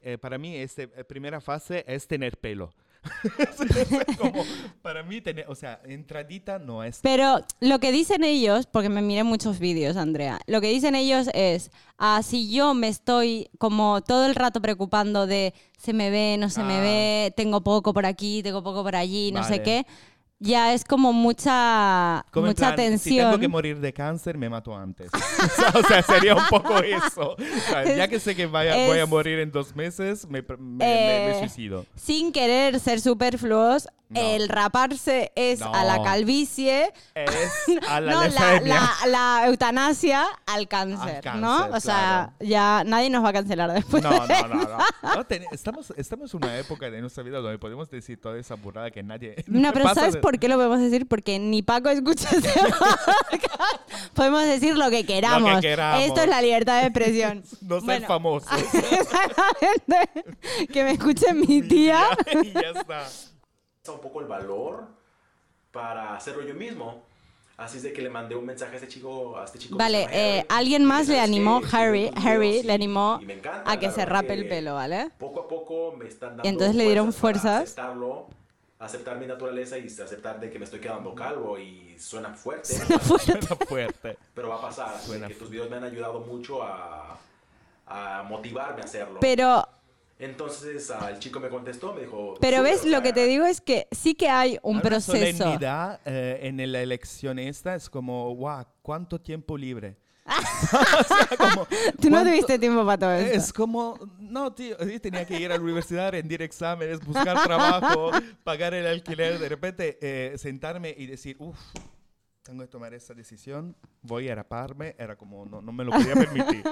Eh, 0.00 0.18
para 0.18 0.36
mí, 0.36 0.56
esta 0.56 0.88
primera 1.06 1.40
fase 1.40 1.84
es 1.86 2.08
tener 2.08 2.36
pelo. 2.38 2.74
Como, 4.18 4.44
para 4.82 5.02
mí, 5.02 5.20
tener, 5.20 5.46
o 5.48 5.54
sea, 5.54 5.80
entradita 5.84 6.58
no 6.58 6.84
es. 6.84 7.00
Pero 7.02 7.40
lo 7.60 7.78
que 7.78 7.92
dicen 7.92 8.24
ellos, 8.24 8.66
porque 8.66 8.88
me 8.88 9.02
miré 9.02 9.24
muchos 9.24 9.58
vídeos, 9.58 9.96
Andrea, 9.96 10.40
lo 10.46 10.60
que 10.60 10.68
dicen 10.68 10.94
ellos 10.94 11.28
es, 11.34 11.70
ah, 11.98 12.22
si 12.22 12.50
yo 12.50 12.74
me 12.74 12.88
estoy 12.88 13.48
como 13.58 14.00
todo 14.02 14.26
el 14.26 14.34
rato 14.34 14.60
preocupando 14.60 15.26
de 15.26 15.54
se 15.78 15.92
me 15.92 16.10
ve, 16.10 16.36
no 16.38 16.48
se 16.48 16.62
me 16.62 16.78
Ah. 16.78 16.80
ve, 16.82 17.34
tengo 17.36 17.62
poco 17.62 17.92
por 17.92 18.06
aquí, 18.06 18.42
tengo 18.42 18.62
poco 18.62 18.82
por 18.84 18.94
allí, 18.94 19.32
no 19.32 19.42
sé 19.42 19.62
qué, 19.62 19.84
ya 20.42 20.74
es 20.74 20.84
como 20.84 21.12
mucha, 21.12 22.24
Como 22.32 22.46
mucha 22.48 22.74
plan, 22.74 22.98
Si 22.98 23.10
tensión. 23.10 23.26
tengo 23.30 23.38
que 23.40 23.48
morir 23.48 23.78
de 23.80 23.92
cáncer, 23.92 24.36
me 24.36 24.48
mato 24.50 24.76
antes. 24.76 25.10
o 25.74 25.82
sea, 25.86 26.02
sería 26.02 26.34
un 26.34 26.46
poco 26.50 26.78
eso. 26.78 27.32
O 27.36 27.70
sea, 27.70 27.84
ya 27.96 28.08
que 28.08 28.18
sé 28.18 28.34
que 28.34 28.46
vaya, 28.46 28.86
voy 28.88 28.98
a 28.98 29.06
morir 29.06 29.38
en 29.38 29.50
dos 29.52 29.74
meses, 29.76 30.26
me, 30.28 30.42
me- 30.42 30.56
me- 30.58 30.84
Eh, 30.84 31.32
me 31.34 31.38
suicido. 31.40 31.86
Sin 31.96 32.32
querer 32.32 32.78
ser 32.80 33.00
superfluos, 33.00 33.88
No. 34.14 34.20
el 34.20 34.48
raparse 34.48 35.32
es 35.34 35.62
a 35.62 35.84
la 35.84 35.96
No. 35.98 36.02
calvicie. 36.04 36.92
Es 37.14 37.50
a 37.88 38.00
la 38.00 38.12
no, 38.12 38.22
la, 38.28 38.60
la- 38.60 38.90
la 39.06 39.42
eutanasia 39.46 40.26
al 40.46 40.68
cáncer, 40.68 41.26
Al 41.28 41.40
¿no? 41.40 41.58
cáncer, 41.58 41.76
O 41.76 41.80
sea, 41.80 42.32
ya 42.40 42.82
nadie 42.84 43.10
nos 43.10 43.24
va 43.24 43.30
a 43.30 43.32
cancelar 43.32 43.72
después. 43.72 44.02
No, 44.02 44.26
de 44.26 44.42
no, 44.42 44.48
no, 44.48 44.54
no. 45.02 45.14
No, 45.14 45.24
ten- 45.26 45.44
estamos, 45.52 45.92
estamos 45.96 46.32
en 46.34 46.44
una 46.44 46.58
época 46.58 46.90
de 46.90 47.00
nuestra 47.00 47.22
vida 47.22 47.38
donde 47.38 47.58
podemos 47.58 47.90
decir 47.90 48.20
toda 48.20 48.38
esa 48.38 48.54
burrada 48.54 48.90
que 48.90 49.02
nadie. 49.02 49.36
No, 49.46 49.72
pero 49.72 49.92
¿sabes 49.94 50.14
de- 50.14 50.20
por 50.20 50.38
qué 50.38 50.48
lo 50.48 50.56
podemos 50.56 50.80
decir? 50.80 51.06
Porque 51.06 51.38
ni 51.38 51.62
Paco 51.62 51.88
escucha 51.90 52.28
podcast. 53.30 54.14
Podemos 54.14 54.44
decir 54.44 54.76
lo 54.76 54.90
que 54.90 55.04
queramos. 55.06 55.60
queramos. 55.60 56.02
Esto 56.04 56.22
es 56.22 56.28
la 56.28 56.42
libertad 56.42 56.80
de 56.80 56.86
expresión. 56.88 57.42
No 57.60 57.76
ser 57.76 57.84
Bueno, 57.84 58.06
famosos. 58.06 58.50
Exactamente. 58.52 60.66
Que 60.72 60.84
me 60.84 60.92
escuche 60.92 61.32
mi 61.34 61.62
tía. 61.62 62.04
y 62.42 62.52
ya 62.52 62.70
está. 62.80 63.06
Un 63.90 64.00
poco 64.00 64.20
el 64.20 64.26
valor 64.26 64.84
para 65.72 66.14
hacerlo 66.14 66.42
yo 66.46 66.54
mismo. 66.54 67.02
Así 67.56 67.76
es 67.78 67.82
de 67.82 67.92
que 67.92 68.00
le 68.00 68.08
mandé 68.08 68.34
un 68.34 68.46
mensaje 68.46 68.72
a 68.72 68.76
este 68.76 68.88
chico, 68.88 69.36
a 69.36 69.44
este 69.44 69.58
chico. 69.58 69.76
Vale, 69.76 70.06
eh, 70.10 70.38
Harry, 70.40 70.46
alguien 70.48 70.84
más 70.84 71.06
le 71.08 71.20
animó, 71.20 71.60
Harry, 71.70 72.10
Harry 72.16 72.62
le 72.62 72.72
animó 72.72 73.20
encanta, 73.28 73.70
a 73.70 73.78
que 73.78 73.90
se 73.90 74.04
rape 74.06 74.28
que 74.28 74.32
el 74.34 74.48
pelo, 74.48 74.74
¿vale? 74.74 75.10
Poco 75.18 75.40
a 75.40 75.48
poco 75.48 75.92
me 75.96 76.06
están 76.08 76.30
dando 76.30 76.44
Y 76.44 76.48
entonces 76.48 76.74
le 76.76 76.84
dieron 76.84 77.12
fuerzas 77.12 77.44
para 77.44 77.88
aceptarlo, 77.88 78.26
aceptar 78.78 79.18
mi 79.18 79.26
naturaleza 79.26 79.78
y 79.78 79.86
aceptar 79.86 80.40
de 80.40 80.50
que 80.50 80.58
me 80.58 80.64
estoy 80.64 80.80
quedando 80.80 81.14
calvo 81.14 81.58
y 81.58 81.94
suena 81.98 82.30
fuerte, 82.34 82.74
Suena 82.74 82.98
fuerte. 83.68 84.16
pero 84.34 84.48
va 84.48 84.56
a 84.56 84.60
pasar. 84.62 84.96
de 84.96 85.02
Suena 85.06 85.28
que 85.28 85.34
tus 85.34 85.50
videos 85.50 85.68
me 85.70 85.76
han 85.76 85.84
ayudado 85.84 86.20
mucho 86.20 86.62
a, 86.62 87.18
a 87.86 88.22
motivarme 88.24 88.80
a 88.80 88.84
hacerlo. 88.84 89.20
Pero, 89.20 89.68
Entonces 90.24 90.90
ah, 90.90 91.10
el 91.10 91.18
chico 91.18 91.40
me 91.40 91.48
contestó, 91.48 91.92
me 91.94 92.02
dijo... 92.02 92.34
pero 92.40 92.58
"Súper, 92.58 92.72
ves, 92.72 92.84
lo 92.84 93.02
que 93.02 93.12
te 93.12 93.26
digo 93.26 93.44
es 93.44 93.60
que 93.60 93.88
sí 93.90 94.14
que 94.14 94.28
hay 94.28 94.58
un 94.62 94.76
Hay 94.76 94.82
proceso. 94.82 95.12
solemnidad 95.36 96.00
eh, 96.04 96.40
en 96.42 96.72
la 96.72 96.80
elección 96.80 97.38
esta 97.38 97.74
es 97.74 97.90
como, 97.90 98.34
wow, 98.36 98.64
¿cuánto 98.82 99.20
tiempo 99.20 99.56
libre? 99.58 99.96
o 100.26 101.04
sea, 101.04 101.36
como, 101.36 101.66
Tú 101.66 102.08
no 102.08 102.18
¿cuánto- 102.18 102.30
tuviste 102.30 102.58
tiempo 102.58 102.86
para 102.86 102.98
todo 102.98 103.12
esto. 103.14 103.36
Es 103.38 103.52
como, 103.52 103.98
no, 104.20 104.52
tío, 104.52 104.76
tenía 105.00 105.26
que 105.26 105.40
ir 105.40 105.50
a 105.50 105.56
la 105.56 105.62
universidad, 105.62 106.12
rendir 106.12 106.40
exámenes, 106.42 107.00
buscar 107.04 107.42
trabajo, 107.42 108.10
pagar 108.44 108.72
el 108.74 108.86
alquiler, 108.86 109.38
de 109.40 109.48
repente 109.48 109.98
eh, 110.00 110.38
sentarme 110.38 110.94
y 110.96 111.06
decir, 111.06 111.36
uff, 111.40 111.58
tengo 112.42 112.62
que 112.62 112.68
tomar 112.68 112.92
esta 112.94 113.14
decisión, 113.14 113.76
voy 114.02 114.28
a 114.28 114.34
raparme, 114.34 114.94
era 114.98 115.16
como, 115.16 115.46
no, 115.46 115.62
no 115.62 115.72
me 115.72 115.84
lo 115.84 115.92
podía 115.92 116.14
permitir. 116.14 116.62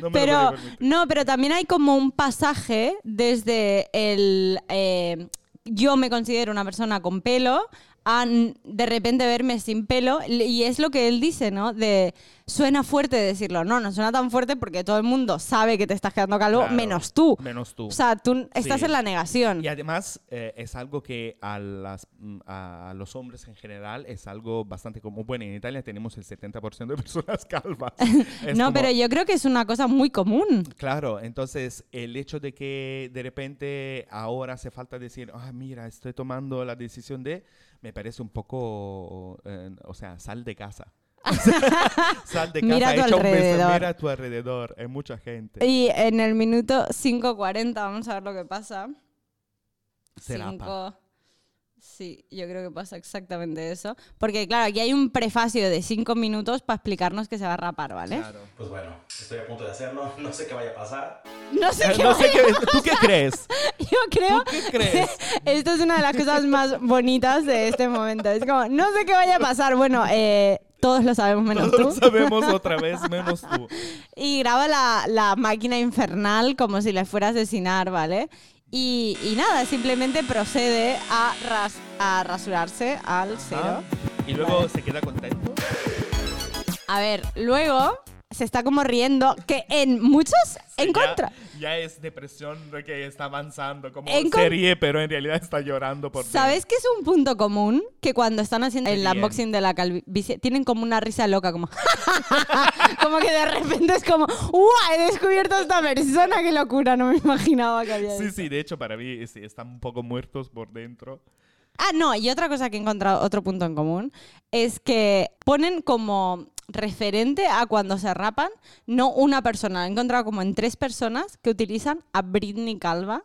No 0.00 0.10
me 0.10 0.10
lo 0.10 0.10
Pero 0.12 0.32
podía 0.46 0.50
permitir. 0.50 0.88
no, 0.88 1.06
pero 1.06 1.24
también 1.24 1.52
hay 1.52 1.64
como 1.64 1.96
un 1.96 2.10
pasaje 2.10 2.96
desde 3.04 3.88
el 3.92 4.58
eh, 4.68 5.28
yo 5.64 5.96
me 5.96 6.10
considero 6.10 6.50
una 6.50 6.64
persona 6.64 7.00
con 7.00 7.20
pelo 7.20 7.68
a 8.18 8.26
de 8.26 8.86
repente 8.86 9.26
verme 9.26 9.58
sin 9.60 9.86
pelo 9.86 10.20
y 10.26 10.62
es 10.64 10.78
lo 10.78 10.90
que 10.90 11.08
él 11.08 11.20
dice, 11.20 11.50
¿no? 11.50 11.72
De 11.72 12.14
suena 12.46 12.82
fuerte 12.82 13.14
decirlo, 13.16 13.62
no, 13.64 13.78
no 13.78 13.92
suena 13.92 14.10
tan 14.10 14.28
fuerte 14.30 14.56
porque 14.56 14.82
todo 14.82 14.96
el 14.96 15.04
mundo 15.04 15.38
sabe 15.38 15.78
que 15.78 15.86
te 15.86 15.94
estás 15.94 16.12
quedando 16.12 16.36
calvo 16.38 16.60
Claro, 16.62 16.74
menos 16.74 17.12
tú. 17.14 17.36
Menos 17.40 17.76
tú. 17.76 17.86
O 17.86 17.90
sea, 17.92 18.16
tú 18.16 18.48
estás 18.54 18.80
Sí. 18.80 18.86
en 18.86 18.92
la 18.92 19.02
negación. 19.02 19.62
Y 19.64 19.68
además 19.68 20.20
eh, 20.30 20.52
es 20.56 20.74
algo 20.74 21.00
que 21.02 21.36
a, 21.40 21.60
las, 21.60 22.08
mm, 22.18 22.38
a 22.46 22.92
los 22.96 23.14
hombres 23.14 23.46
en 23.46 23.54
general 23.54 24.04
es 24.08 24.26
algo 24.26 24.64
bastante 24.64 25.00
común. 25.00 25.24
Bueno, 25.26 25.44
en 25.44 25.54
Italia 25.54 25.82
tenemos 25.82 26.16
el 26.18 26.24
70% 26.24 26.86
de 26.96 26.96
personas 27.02 27.44
calvas. 27.48 27.92
No, 28.56 28.64
como- 28.66 28.72
pero 28.72 28.90
yo 28.90 29.08
creo 29.08 29.24
que 29.24 29.34
es 29.34 29.44
una 29.44 29.64
cosa 29.64 29.86
muy 29.86 30.10
común. 30.10 30.64
Claro, 30.76 31.20
entonces 31.20 31.84
el 31.92 32.16
hecho 32.16 32.40
de 32.40 32.52
que 32.52 33.10
de 33.12 33.22
repente 33.22 34.06
ahora 34.10 34.54
hace 34.54 34.70
falta 34.72 34.98
decir, 34.98 35.30
ah, 35.34 35.52
mira, 35.52 35.86
estoy 35.86 36.12
tomando 36.12 36.64
la 36.64 36.74
decisión 36.74 37.22
de, 37.22 37.44
me 37.80 37.92
parece 37.92 38.22
un 38.22 38.28
poco, 38.28 39.40
eh, 39.44 39.70
o 39.84 39.94
sea, 39.94 40.18
sal 40.18 40.44
de 40.44 40.54
casa. 40.56 40.92
Sal 42.24 42.50
de 42.50 42.62
casa, 42.62 42.74
mira, 42.74 42.94
tu 42.94 43.00
echa 43.00 43.16
un 43.16 43.22
beso, 43.22 43.72
mira 43.72 43.88
a 43.90 43.94
tu 43.94 44.08
alrededor, 44.08 44.74
hay 44.78 44.86
mucha 44.86 45.18
gente. 45.18 45.64
Y 45.66 45.88
en 45.94 46.18
el 46.18 46.34
minuto 46.34 46.86
5.40 46.86 47.74
vamos 47.74 48.08
a 48.08 48.14
ver 48.14 48.22
lo 48.22 48.32
que 48.32 48.46
pasa. 48.46 48.88
Serapa. 50.16 50.96
5... 50.96 51.09
Sí, 51.80 52.24
yo 52.30 52.46
creo 52.46 52.68
que 52.68 52.74
pasa 52.74 52.96
exactamente 52.96 53.70
eso. 53.72 53.96
Porque, 54.18 54.46
claro, 54.46 54.66
aquí 54.68 54.80
hay 54.80 54.92
un 54.92 55.10
prefacio 55.10 55.68
de 55.70 55.82
cinco 55.82 56.14
minutos 56.14 56.60
para 56.62 56.76
explicarnos 56.76 57.26
que 57.28 57.38
se 57.38 57.44
va 57.44 57.54
a 57.54 57.56
rapar, 57.56 57.94
¿vale? 57.94 58.18
Claro. 58.18 58.40
Pues 58.56 58.68
bueno, 58.68 58.90
estoy 59.08 59.38
a 59.38 59.46
punto 59.46 59.64
de 59.64 59.70
hacerlo, 59.70 60.12
no 60.18 60.32
sé 60.32 60.46
qué 60.46 60.54
vaya 60.54 60.70
a 60.70 60.74
pasar. 60.74 61.22
No 61.52 61.72
sé 61.72 61.84
Eh, 61.86 61.92
qué 61.96 62.02
no 62.04 62.14
sé 62.14 62.30
qué, 62.30 62.42
¿tú 62.70 62.82
qué 62.82 62.92
crees? 63.00 63.46
Yo 63.78 63.98
creo 64.10 64.44
¿Tú 64.44 64.50
qué 64.50 64.62
crees? 64.78 65.10
esto 65.44 65.72
es 65.72 65.80
una 65.80 65.96
de 65.96 66.02
las 66.02 66.16
cosas 66.16 66.44
más 66.44 66.78
bonitas 66.80 67.46
de 67.46 67.68
este 67.68 67.88
momento. 67.88 68.28
Es 68.30 68.40
como, 68.44 68.66
no 68.68 68.92
sé 68.92 69.04
qué 69.06 69.12
vaya 69.12 69.36
a 69.36 69.40
pasar. 69.40 69.74
Bueno, 69.76 70.04
eh, 70.10 70.60
todos 70.80 71.04
lo 71.04 71.14
sabemos 71.14 71.44
menos 71.44 71.70
Todos 71.70 71.94
tú. 71.94 72.00
sabemos 72.00 72.44
otra 72.46 72.76
vez, 72.76 73.00
menos 73.10 73.40
tú. 73.42 73.68
Y 74.16 74.38
graba 74.40 74.68
la, 74.68 75.04
la 75.08 75.36
máquina 75.36 75.78
infernal 75.78 76.56
como 76.56 76.80
si 76.82 76.92
le 76.92 77.04
fuera 77.04 77.28
a 77.28 77.30
asesinar, 77.30 77.90
¿vale? 77.90 78.28
Y, 78.70 79.18
y 79.24 79.34
nada, 79.36 79.64
simplemente 79.66 80.22
procede 80.22 80.96
a, 81.10 81.34
ras- 81.48 81.78
a 81.98 82.22
rasurarse 82.22 82.98
al 83.04 83.36
cero. 83.38 83.82
Ah, 83.82 83.82
Y 84.26 84.34
luego 84.34 84.68
se 84.68 84.82
queda 84.82 85.00
contento. 85.00 85.52
A 86.86 87.00
ver, 87.00 87.22
luego 87.34 87.98
se 88.30 88.44
está 88.44 88.62
como 88.62 88.84
riendo, 88.84 89.34
que 89.46 89.64
en 89.68 90.00
muchos, 90.00 90.34
en 90.76 90.92
contra. 90.92 91.32
Ya, 91.58 91.76
es 91.78 92.00
depresión 92.00 92.70
de 92.70 92.84
que 92.84 93.04
está 93.04 93.24
avanzando, 93.24 93.92
como 93.92 94.08
En 94.08 94.30
se 94.30 94.48
ríe, 94.48 94.76
pero 94.76 95.00
en 95.00 95.10
realidad 95.10 95.36
está 95.42 95.60
llorando 95.60 96.12
por 96.12 96.24
¿Sabes 96.24 96.64
que 96.64 96.76
es 96.76 96.84
un 96.96 97.04
punto 97.04 97.36
común? 97.36 97.82
Que 98.00 98.14
cuando 98.14 98.40
están 98.40 98.62
haciendo 98.62 98.88
el 98.88 99.00
Bien. 99.00 99.16
unboxing 99.16 99.50
de 99.50 99.60
la 99.60 99.74
calvicie, 99.74 100.38
tienen 100.38 100.62
como 100.62 100.84
una 100.84 101.00
risa 101.00 101.26
loca, 101.26 101.50
como... 101.50 101.68
como 103.02 103.18
que 103.18 103.30
de 103.32 103.46
repente 103.46 103.94
es 103.96 104.04
como, 104.04 104.26
¡Uah! 104.26 104.94
He 104.96 105.10
descubierto 105.10 105.56
a 105.56 105.62
esta 105.62 105.82
persona, 105.82 106.40
qué 106.40 106.52
locura, 106.52 106.96
no 106.96 107.06
me 107.10 107.16
imaginaba 107.18 107.84
que 107.84 107.94
había 107.94 108.16
Sí, 108.16 108.24
esto". 108.26 108.42
sí, 108.42 108.48
de 108.48 108.60
hecho 108.60 108.78
para 108.78 108.96
mí 108.96 109.26
sí, 109.26 109.40
están 109.42 109.66
un 109.68 109.80
poco 109.80 110.04
muertos 110.04 110.48
por 110.48 110.70
dentro. 110.70 111.20
Ah, 111.78 111.90
no, 111.94 112.14
y 112.14 112.30
otra 112.30 112.48
cosa 112.48 112.70
que 112.70 112.76
he 112.76 112.80
encontrado, 112.80 113.22
otro 113.24 113.42
punto 113.42 113.64
en 113.64 113.74
común, 113.74 114.12
es 114.52 114.78
que 114.80 115.30
ponen 115.44 115.80
como 115.82 116.46
referente 116.72 117.46
a 117.46 117.66
cuando 117.66 117.98
se 117.98 118.12
rapan, 118.14 118.50
no 118.86 119.10
una 119.12 119.42
persona. 119.42 119.86
He 119.86 119.90
encontrado 119.90 120.24
como 120.24 120.42
en 120.42 120.54
tres 120.54 120.76
personas 120.76 121.36
que 121.38 121.50
utilizan 121.50 122.00
a 122.12 122.22
Britney 122.22 122.78
Calva 122.78 123.24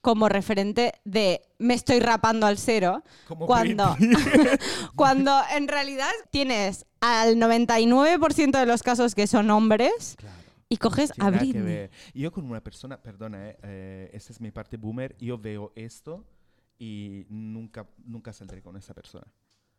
como 0.00 0.28
referente 0.28 0.92
de 1.04 1.40
me 1.58 1.72
estoy 1.72 1.98
rapando 1.98 2.46
al 2.46 2.58
cero, 2.58 3.02
Como 3.26 3.46
cuando, 3.46 3.96
cuando 4.96 5.32
en 5.56 5.66
realidad 5.66 6.10
tienes 6.30 6.84
al 7.00 7.36
99% 7.36 8.50
de 8.58 8.66
los 8.66 8.82
casos 8.82 9.14
que 9.14 9.26
son 9.26 9.50
hombres 9.50 10.16
Claro. 10.18 10.36
y 10.68 10.76
coges 10.76 11.10
a 11.18 11.30
Britney. 11.30 11.88
Yo 12.12 12.30
con 12.32 12.44
una 12.44 12.60
persona, 12.62 13.00
perdona, 13.00 13.48
eh, 13.48 13.56
eh, 13.62 14.10
esta 14.12 14.32
es 14.34 14.40
mi 14.42 14.50
parte 14.50 14.76
boomer, 14.76 15.16
yo 15.18 15.38
veo 15.38 15.72
esto 15.74 16.24
y 16.78 17.24
nunca, 17.30 17.86
nunca 18.04 18.32
saldré 18.34 18.60
con 18.60 18.76
esa 18.76 18.92
persona. 18.92 19.26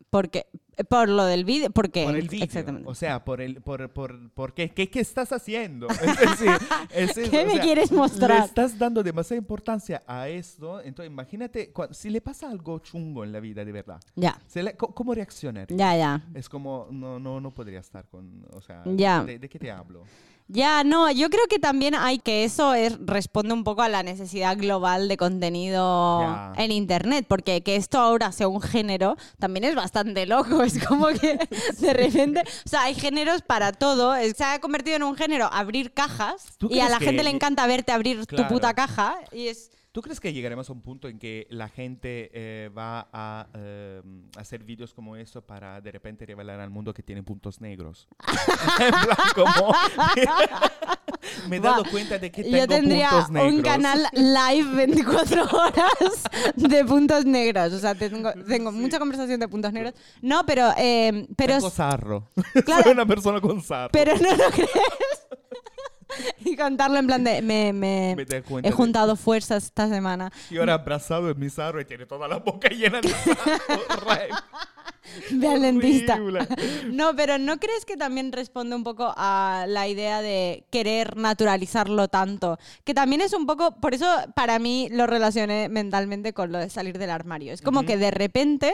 Porque, 0.09 0.45
por 0.87 1.09
lo 1.09 1.25
del 1.25 1.43
vídeo, 1.43 1.69
porque 1.71 2.05
Por 2.05 2.15
el 2.15 2.29
vídeo. 2.29 2.45
exactamente. 2.45 2.87
O 2.89 2.95
sea, 2.95 3.25
por 3.25 3.41
el, 3.41 3.61
por, 3.61 3.89
por, 3.91 4.29
por 4.31 4.53
qué, 4.53 4.69
qué, 4.71 4.89
estás 4.99 5.33
haciendo. 5.33 5.87
Es 5.89 6.19
decir, 6.19 6.49
es 6.91 7.17
eso, 7.17 7.29
¿Qué 7.31 7.41
o 7.43 7.45
me 7.45 7.53
sea, 7.55 7.61
quieres 7.61 7.91
mostrar? 7.91 8.39
Le 8.39 8.45
estás 8.45 8.77
dando 8.79 9.03
demasiada 9.03 9.37
importancia 9.39 10.03
a 10.07 10.29
esto. 10.29 10.79
Entonces, 10.81 11.11
imagínate, 11.11 11.73
cua- 11.73 11.91
si 11.91 12.09
le 12.09 12.21
pasa 12.21 12.49
algo 12.49 12.79
chungo 12.79 13.25
en 13.25 13.33
la 13.33 13.41
vida, 13.41 13.65
de 13.65 13.71
verdad, 13.73 13.99
Ya, 14.15 14.39
le- 14.53 14.75
¿cómo 14.77 15.13
reaccionaría? 15.13 15.75
ya, 15.75 15.97
ya. 15.97 16.23
Es 16.33 16.47
como, 16.47 16.87
no, 16.91 17.19
no, 17.19 17.41
no 17.41 17.51
podría 17.51 17.79
estar 17.79 18.07
con, 18.07 18.45
o 18.53 18.61
sea, 18.61 18.83
Ya. 18.85 19.21
¿de, 19.23 19.37
de 19.39 19.49
qué 19.49 19.59
te 19.59 19.69
hablo? 19.71 20.03
Ya, 20.47 20.83
no, 20.83 21.09
yo 21.09 21.29
creo 21.31 21.47
que 21.49 21.57
también 21.57 21.95
hay 21.95 22.19
que 22.19 22.43
eso 22.43 22.75
es, 22.75 22.97
responde 23.03 23.53
un 23.53 23.63
poco 23.63 23.81
a 23.81 23.89
la 23.89 24.03
necesidad 24.03 24.55
global 24.55 25.07
de 25.07 25.17
contenido 25.17 26.53
en 26.55 26.71
Internet, 26.71 27.25
porque 27.27 27.63
que 27.63 27.75
esto 27.75 27.97
ahora 27.97 28.31
sea 28.31 28.47
un 28.47 28.61
género 28.61 29.17
también 29.39 29.63
es 29.63 29.73
bastante 29.73 30.27
loco, 30.27 30.61
es 30.63 30.85
como 30.85 31.07
que 31.07 31.39
de 31.79 31.93
repente, 31.93 32.43
o 32.63 32.69
sea, 32.69 32.83
hay 32.83 32.93
géneros 32.93 33.41
para 33.41 33.71
todo, 33.71 34.13
se 34.15 34.43
ha 34.43 34.59
convertido 34.59 34.97
en 34.97 35.03
un 35.03 35.15
género 35.15 35.49
abrir 35.51 35.93
cajas 35.93 36.45
¿Tú 36.59 36.69
y 36.69 36.79
a 36.79 36.89
la 36.89 36.99
que 36.99 37.05
gente 37.05 37.23
le 37.23 37.31
encanta 37.31 37.65
verte 37.65 37.91
abrir 37.91 38.27
tu 38.27 38.47
puta 38.47 38.73
caja 38.73 39.17
y 39.31 39.47
es... 39.47 39.71
¿Tú 39.95 40.01
crees 40.01 40.19
que 40.19 40.33
llegaremos 40.33 40.69
a 40.69 40.73
un 40.73 40.81
punto 40.81 41.07
en 41.07 41.17
que 41.17 41.47
la 41.49 41.69
gente 41.69 42.29
eh, 42.33 42.69
va 42.77 43.07
a 43.13 43.47
eh, 43.53 44.01
hacer 44.35 44.61
vídeos 44.65 44.93
como 44.93 45.15
eso 45.15 45.41
para 45.41 45.79
de 45.79 45.89
repente 45.89 46.25
revelar 46.25 46.59
al 46.59 46.69
mundo 46.69 46.93
que 46.93 47.01
tiene 47.01 47.23
puntos 47.23 47.61
negros? 47.61 48.09
en 48.81 48.91
plan, 48.91 49.17
como... 49.33 49.73
Me 51.47 51.55
he 51.55 51.59
dado 51.61 51.83
Buah, 51.83 51.91
cuenta 51.91 52.19
de 52.19 52.29
que 52.29 52.43
tengo 52.43 52.57
Yo 52.57 52.67
tendría 52.67 53.09
puntos 53.09 53.31
negros. 53.31 53.53
un 53.53 53.61
canal 53.61 54.07
live 54.11 54.75
24 54.75 55.43
horas 55.49 56.23
de 56.57 56.83
puntos 56.83 57.23
negros. 57.23 57.71
O 57.71 57.79
sea, 57.79 57.95
tengo, 57.95 58.33
tengo 58.33 58.73
mucha 58.73 58.99
conversación 58.99 59.39
de 59.39 59.47
puntos 59.47 59.71
negros. 59.71 59.93
No, 60.21 60.45
pero, 60.45 60.73
eh, 60.77 61.25
pero, 61.37 61.53
Tengo 61.55 61.69
sarro. 61.69 62.27
Claro. 62.65 62.83
Soy 62.83 62.91
una 62.91 63.05
persona 63.05 63.39
con 63.39 63.63
sarro. 63.63 63.91
pero 63.93 64.13
no 64.17 64.35
lo 64.35 64.49
crees. 64.51 64.69
y 66.45 66.55
contarlo 66.55 66.97
en 66.97 67.07
plan 67.07 67.23
de 67.23 67.41
me, 67.41 67.73
me- 67.73 68.15
Me 68.15 68.25
he 68.67 68.71
juntado 68.71 69.15
fuerzas 69.15 69.65
esta 69.65 69.87
semana. 69.89 70.31
Y 70.49 70.57
ahora 70.57 70.75
abrazado 70.75 71.29
en 71.29 71.39
mi 71.39 71.49
sarro 71.49 71.81
y 71.81 71.85
tiene 71.85 72.05
toda 72.05 72.27
la 72.27 72.37
boca 72.37 72.69
llena 72.69 73.01
de 73.01 73.09
sarro. 73.09 73.35
Ve 75.31 75.47
al 75.47 75.61
dentista. 75.61 76.19
No, 76.91 77.15
pero 77.15 77.37
¿no 77.37 77.57
crees 77.57 77.85
que 77.85 77.95
también 77.95 78.31
responde 78.31 78.75
un 78.75 78.83
poco 78.83 79.13
a 79.15 79.65
la 79.67 79.87
idea 79.87 80.21
de 80.21 80.65
querer 80.71 81.15
naturalizarlo 81.15 82.07
tanto? 82.07 82.57
Que 82.83 82.93
también 82.93 83.21
es 83.21 83.33
un 83.33 83.45
poco, 83.45 83.75
por 83.79 83.93
eso 83.93 84.05
para 84.35 84.57
mí 84.59 84.87
lo 84.91 85.05
relacioné 85.07 85.69
mentalmente 85.69 86.33
con 86.33 86.51
lo 86.51 86.57
de 86.57 86.69
salir 86.69 86.97
del 86.97 87.11
armario. 87.11 87.53
Es 87.53 87.61
como 87.61 87.83
que 87.83 87.97
de 87.97 88.11
repente 88.11 88.73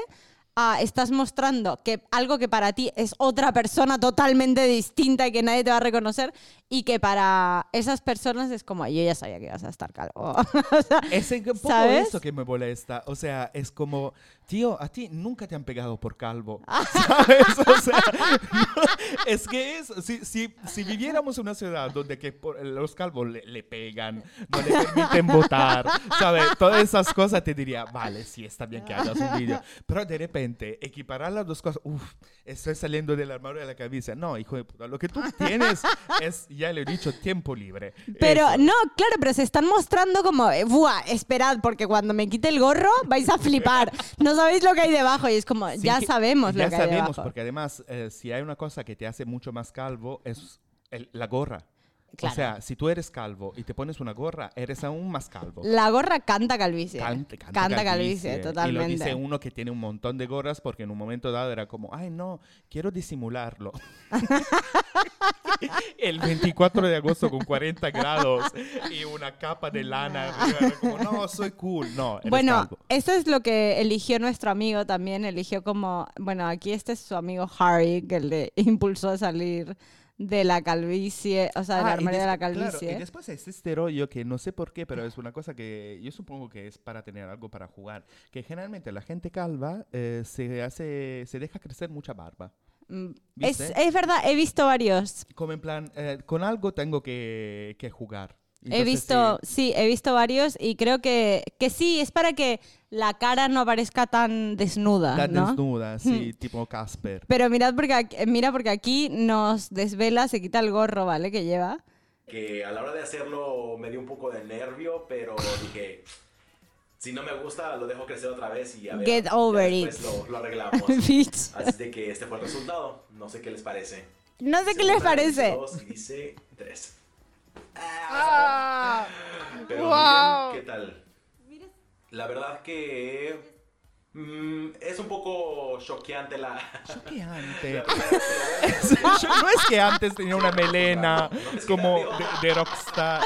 ah, 0.61 0.81
estás 0.81 1.11
mostrando 1.11 1.77
que 1.83 2.03
algo 2.11 2.37
que 2.37 2.47
para 2.47 2.73
ti 2.73 2.91
es 2.95 3.15
otra 3.17 3.51
persona 3.51 3.99
totalmente 3.99 4.65
distinta 4.67 5.27
y 5.27 5.31
que 5.31 5.41
nadie 5.43 5.63
te 5.63 5.71
va 5.71 5.77
a 5.77 5.79
reconocer 5.81 6.33
y 6.69 6.83
que 6.83 6.99
para 6.99 7.67
esas 7.73 7.99
personas 8.01 8.49
es 8.51 8.63
como, 8.63 8.85
yo 8.87 9.03
ya 9.03 9.13
sabía 9.15 9.39
que 9.39 9.45
ibas 9.45 9.63
a 9.63 9.69
estar 9.69 9.91
calvo. 9.91 10.11
O 10.71 10.81
sea, 10.83 11.01
Es 11.11 11.31
un 11.31 11.43
poco 11.43 11.67
¿Sabes? 11.67 12.07
eso 12.07 12.21
que 12.21 12.31
me 12.31 12.43
molesta. 12.45 13.03
O 13.07 13.15
sea, 13.15 13.51
es 13.53 13.71
como, 13.71 14.13
tío, 14.47 14.81
a 14.81 14.87
ti 14.87 15.09
nunca 15.11 15.47
te 15.47 15.55
han 15.55 15.63
pegado 15.65 15.99
por 15.99 16.15
calvo. 16.15 16.61
¿Sabes? 16.93 17.45
O 17.65 17.77
sea, 17.81 18.01
no, 18.17 18.83
es 19.27 19.47
que 19.47 19.79
es, 19.79 19.87
si, 20.03 20.23
si, 20.23 20.53
si 20.67 20.83
viviéramos 20.83 21.37
en 21.37 21.41
una 21.43 21.55
ciudad 21.55 21.91
donde 21.91 22.17
que 22.17 22.31
por- 22.31 22.63
los 22.65 22.95
calvos 22.95 23.27
le, 23.27 23.45
le 23.45 23.63
pegan, 23.63 24.23
no 24.49 24.61
le 24.61 24.71
permiten 24.71 25.27
votar, 25.27 25.85
¿sabes? 26.19 26.43
Todas 26.57 26.81
esas 26.83 27.13
cosas 27.13 27.43
te 27.43 27.53
diría, 27.53 27.85
vale, 27.85 28.23
sí, 28.23 28.45
está 28.45 28.65
bien 28.65 28.85
que 28.85 28.93
hagas 28.93 29.17
un 29.17 29.37
vídeo. 29.37 29.61
Pero 29.85 30.05
de 30.05 30.17
repente, 30.17 30.50
equiparar 30.81 31.31
las 31.31 31.45
dos 31.45 31.61
cosas, 31.61 31.79
uff, 31.83 32.13
estoy 32.45 32.75
saliendo 32.75 33.15
del 33.15 33.31
armario 33.31 33.61
de 33.61 33.67
la 33.67 33.75
camisa. 33.75 34.15
No, 34.15 34.37
hijo 34.37 34.55
de 34.55 34.63
puta, 34.63 34.87
lo 34.87 34.97
que 34.99 35.07
tú 35.09 35.21
tienes 35.37 35.81
es, 36.21 36.47
ya 36.49 36.71
le 36.73 36.81
he 36.81 36.85
dicho, 36.85 37.13
tiempo 37.13 37.55
libre. 37.55 37.93
Pero 38.19 38.47
Eso. 38.49 38.57
no, 38.57 38.73
claro, 38.95 39.15
pero 39.19 39.33
se 39.33 39.43
están 39.43 39.65
mostrando 39.65 40.23
como, 40.23 40.49
eh, 40.51 40.63
buah, 40.63 41.01
esperad, 41.07 41.59
porque 41.61 41.87
cuando 41.87 42.13
me 42.13 42.27
quite 42.29 42.49
el 42.49 42.59
gorro 42.59 42.89
vais 43.07 43.29
a 43.29 43.37
flipar. 43.37 43.91
No 44.19 44.35
sabéis 44.35 44.63
lo 44.63 44.73
que 44.73 44.81
hay 44.81 44.91
debajo 44.91 45.27
y 45.29 45.33
es 45.33 45.45
como, 45.45 45.71
ya 45.73 45.99
que- 45.99 46.05
sabemos 46.05 46.53
ya 46.53 46.63
lo 46.65 46.69
que 46.69 46.75
hay 46.75 46.81
sabemos, 46.81 47.07
debajo. 47.07 47.23
porque 47.23 47.41
además, 47.41 47.83
eh, 47.87 48.09
si 48.11 48.31
hay 48.31 48.41
una 48.41 48.55
cosa 48.55 48.83
que 48.83 48.95
te 48.95 49.07
hace 49.07 49.25
mucho 49.25 49.51
más 49.51 49.71
calvo, 49.71 50.21
es 50.25 50.59
el- 50.91 51.09
la 51.13 51.27
gorra. 51.27 51.65
Claro. 52.17 52.33
O 52.33 52.35
sea, 52.35 52.61
si 52.61 52.75
tú 52.75 52.89
eres 52.89 53.09
calvo 53.09 53.53
y 53.55 53.63
te 53.63 53.73
pones 53.73 53.99
una 53.99 54.11
gorra, 54.11 54.49
eres 54.55 54.83
aún 54.83 55.09
más 55.11 55.29
calvo. 55.29 55.61
La 55.63 55.89
gorra 55.89 56.19
canta 56.19 56.57
calvicie. 56.57 56.99
Canta, 56.99 57.37
canta 57.37 57.83
calvicie, 57.83 57.83
calvicie. 57.83 58.37
totalmente. 58.39 58.93
Y 58.93 58.97
lo 58.97 59.03
dice 59.05 59.15
uno 59.15 59.39
que 59.39 59.49
tiene 59.51 59.71
un 59.71 59.79
montón 59.79 60.17
de 60.17 60.27
gorras 60.27 60.59
porque 60.61 60.83
en 60.83 60.91
un 60.91 60.97
momento 60.97 61.31
dado 61.31 61.51
era 61.51 61.67
como, 61.67 61.89
ay 61.93 62.09
no, 62.09 62.41
quiero 62.69 62.91
disimularlo. 62.91 63.71
El 65.97 66.19
24 66.19 66.87
de 66.87 66.95
agosto 66.95 67.29
con 67.29 67.41
40 67.41 67.91
grados 67.91 68.45
y 68.91 69.03
una 69.03 69.37
capa 69.37 69.69
de 69.69 69.83
lana. 69.83 70.33
era 70.59 70.71
como, 70.79 70.97
no, 70.97 71.27
soy 71.27 71.51
cool. 71.51 71.87
No, 71.95 72.19
eres 72.19 72.29
Bueno, 72.29 72.53
calvo. 72.67 72.79
esto 72.89 73.11
es 73.11 73.27
lo 73.27 73.41
que 73.41 73.79
eligió 73.79 74.19
nuestro 74.19 74.51
amigo 74.51 74.85
también. 74.85 75.23
Eligió 75.25 75.63
como, 75.63 76.07
bueno, 76.19 76.47
aquí 76.47 76.71
este 76.73 76.93
es 76.93 76.99
su 76.99 77.15
amigo 77.15 77.47
Harry, 77.59 78.01
que 78.07 78.19
le 78.19 78.53
impulsó 78.55 79.09
a 79.09 79.17
salir 79.17 79.77
de 80.27 80.43
la 80.43 80.61
calvicie, 80.61 81.49
o 81.55 81.63
sea, 81.63 81.77
del 81.77 81.85
Ah, 81.87 81.91
armario 81.93 82.19
de 82.19 82.25
la 82.25 82.37
después- 82.37 82.53
claro, 82.57 82.71
calvicie. 82.71 82.91
y 82.95 82.99
después 82.99 83.29
es 83.29 83.47
este 83.47 83.73
rollo 83.75 84.07
que 84.09 84.23
no 84.23 84.37
sé 84.37 84.53
por 84.53 84.71
qué, 84.71 84.85
pero 84.85 85.03
es 85.05 85.17
una 85.17 85.31
cosa 85.31 85.53
que 85.55 85.99
yo 86.03 86.11
supongo 86.11 86.47
que 86.49 86.67
es 86.67 86.77
para 86.77 87.01
tener 87.03 87.27
algo 87.27 87.49
para 87.49 87.67
jugar. 87.67 88.05
Que 88.31 88.43
generalmente 88.43 88.91
la 88.91 89.01
gente 89.01 89.31
calva 89.31 89.85
eh, 89.91 90.21
se 90.25 90.61
hace, 90.61 91.23
se 91.27 91.39
deja 91.39 91.59
crecer 91.59 91.89
mucha 91.89 92.13
barba. 92.13 92.53
Mm, 92.87 93.11
es, 93.39 93.59
es 93.61 93.93
verdad, 93.93 94.17
he 94.25 94.35
visto 94.35 94.65
varios. 94.65 95.25
Como 95.33 95.53
en 95.53 95.61
plan, 95.61 95.91
eh, 95.95 96.19
con 96.25 96.43
algo 96.43 96.73
tengo 96.73 97.01
que, 97.01 97.75
que 97.79 97.89
jugar. 97.89 98.35
He 98.63 98.65
Entonces, 98.65 98.85
visto, 98.85 99.39
sí, 99.43 99.53
sí, 99.55 99.73
he 99.75 99.87
visto 99.87 100.13
varios 100.13 100.55
y 100.59 100.75
creo 100.75 100.99
que, 101.01 101.43
que 101.59 101.69
sí, 101.69 101.99
es 101.99 102.11
para 102.11 102.33
que 102.33 102.59
la 102.89 103.13
cara 103.15 103.47
no 103.47 103.65
parezca 103.65 104.05
tan 104.05 104.55
desnuda, 104.55 105.15
tan 105.15 105.33
¿no? 105.33 105.45
Hmm. 105.45 105.47
desnuda, 105.49 105.99
sí, 105.99 106.33
tipo 106.33 106.65
Casper. 106.67 107.23
Pero 107.27 107.49
mirad 107.49 107.73
porque 107.73 107.93
aquí, 107.93 108.17
mira 108.27 108.51
porque 108.51 108.69
aquí 108.69 109.09
nos 109.09 109.69
desvela, 109.71 110.27
se 110.27 110.41
quita 110.41 110.59
el 110.59 110.71
gorro, 110.71 111.05
¿vale? 111.05 111.31
Que 111.31 111.43
lleva. 111.43 111.83
Que 112.27 112.63
a 112.63 112.71
la 112.71 112.83
hora 112.83 112.93
de 112.93 113.01
hacerlo 113.01 113.77
me 113.79 113.89
dio 113.89 113.99
un 113.99 114.05
poco 114.05 114.29
de 114.29 114.43
nervio, 114.43 115.05
pero 115.09 115.35
dije, 115.61 116.03
si 116.97 117.13
no 117.13 117.23
me 117.23 117.33
gusta, 117.33 117.75
lo 117.77 117.87
dejo 117.87 118.05
crecer 118.05 118.29
otra 118.29 118.49
vez 118.49 118.77
y 118.77 118.89
a 118.89 118.95
ver. 118.95 119.07
Get 119.07 119.27
over 119.31 119.71
it. 119.73 119.91
Lo, 120.01 120.27
lo 120.29 120.37
arreglamos. 120.39 120.87
Bitch. 121.07 121.55
Así 121.55 121.71
de 121.77 121.89
que 121.89 122.11
este 122.11 122.27
fue 122.27 122.37
el 122.37 122.43
resultado. 122.43 123.05
No 123.11 123.27
sé 123.27 123.41
qué 123.41 123.49
les 123.49 123.63
parece. 123.63 124.05
No 124.39 124.63
sé 124.63 124.75
qué 124.75 124.83
les 124.83 125.01
parece. 125.01 125.51
dos 125.51 125.81
y 125.81 125.85
dice 125.85 126.35
tres. 126.55 126.95
Pero 129.67 129.89
miren 129.89 130.51
qué 130.53 130.61
tal. 130.65 131.03
La 132.11 132.27
verdad 132.27 132.61
que 132.61 133.39
mm, 134.13 134.67
es 134.81 134.99
un 134.99 135.07
poco 135.07 135.79
choqueante 135.79 136.37
la. 136.37 136.59
Yo- 136.87 136.95
no 139.41 139.49
es 139.49 139.65
que 139.69 139.79
antes 139.79 140.13
tenía 140.15 140.35
una 140.35 140.51
melena 140.51 141.29
No, 141.31 141.39
es 141.57 141.65
que 141.65 141.67
como 141.67 141.97
de, 141.97 142.05
de 142.47 142.53
rockstar. 142.53 143.23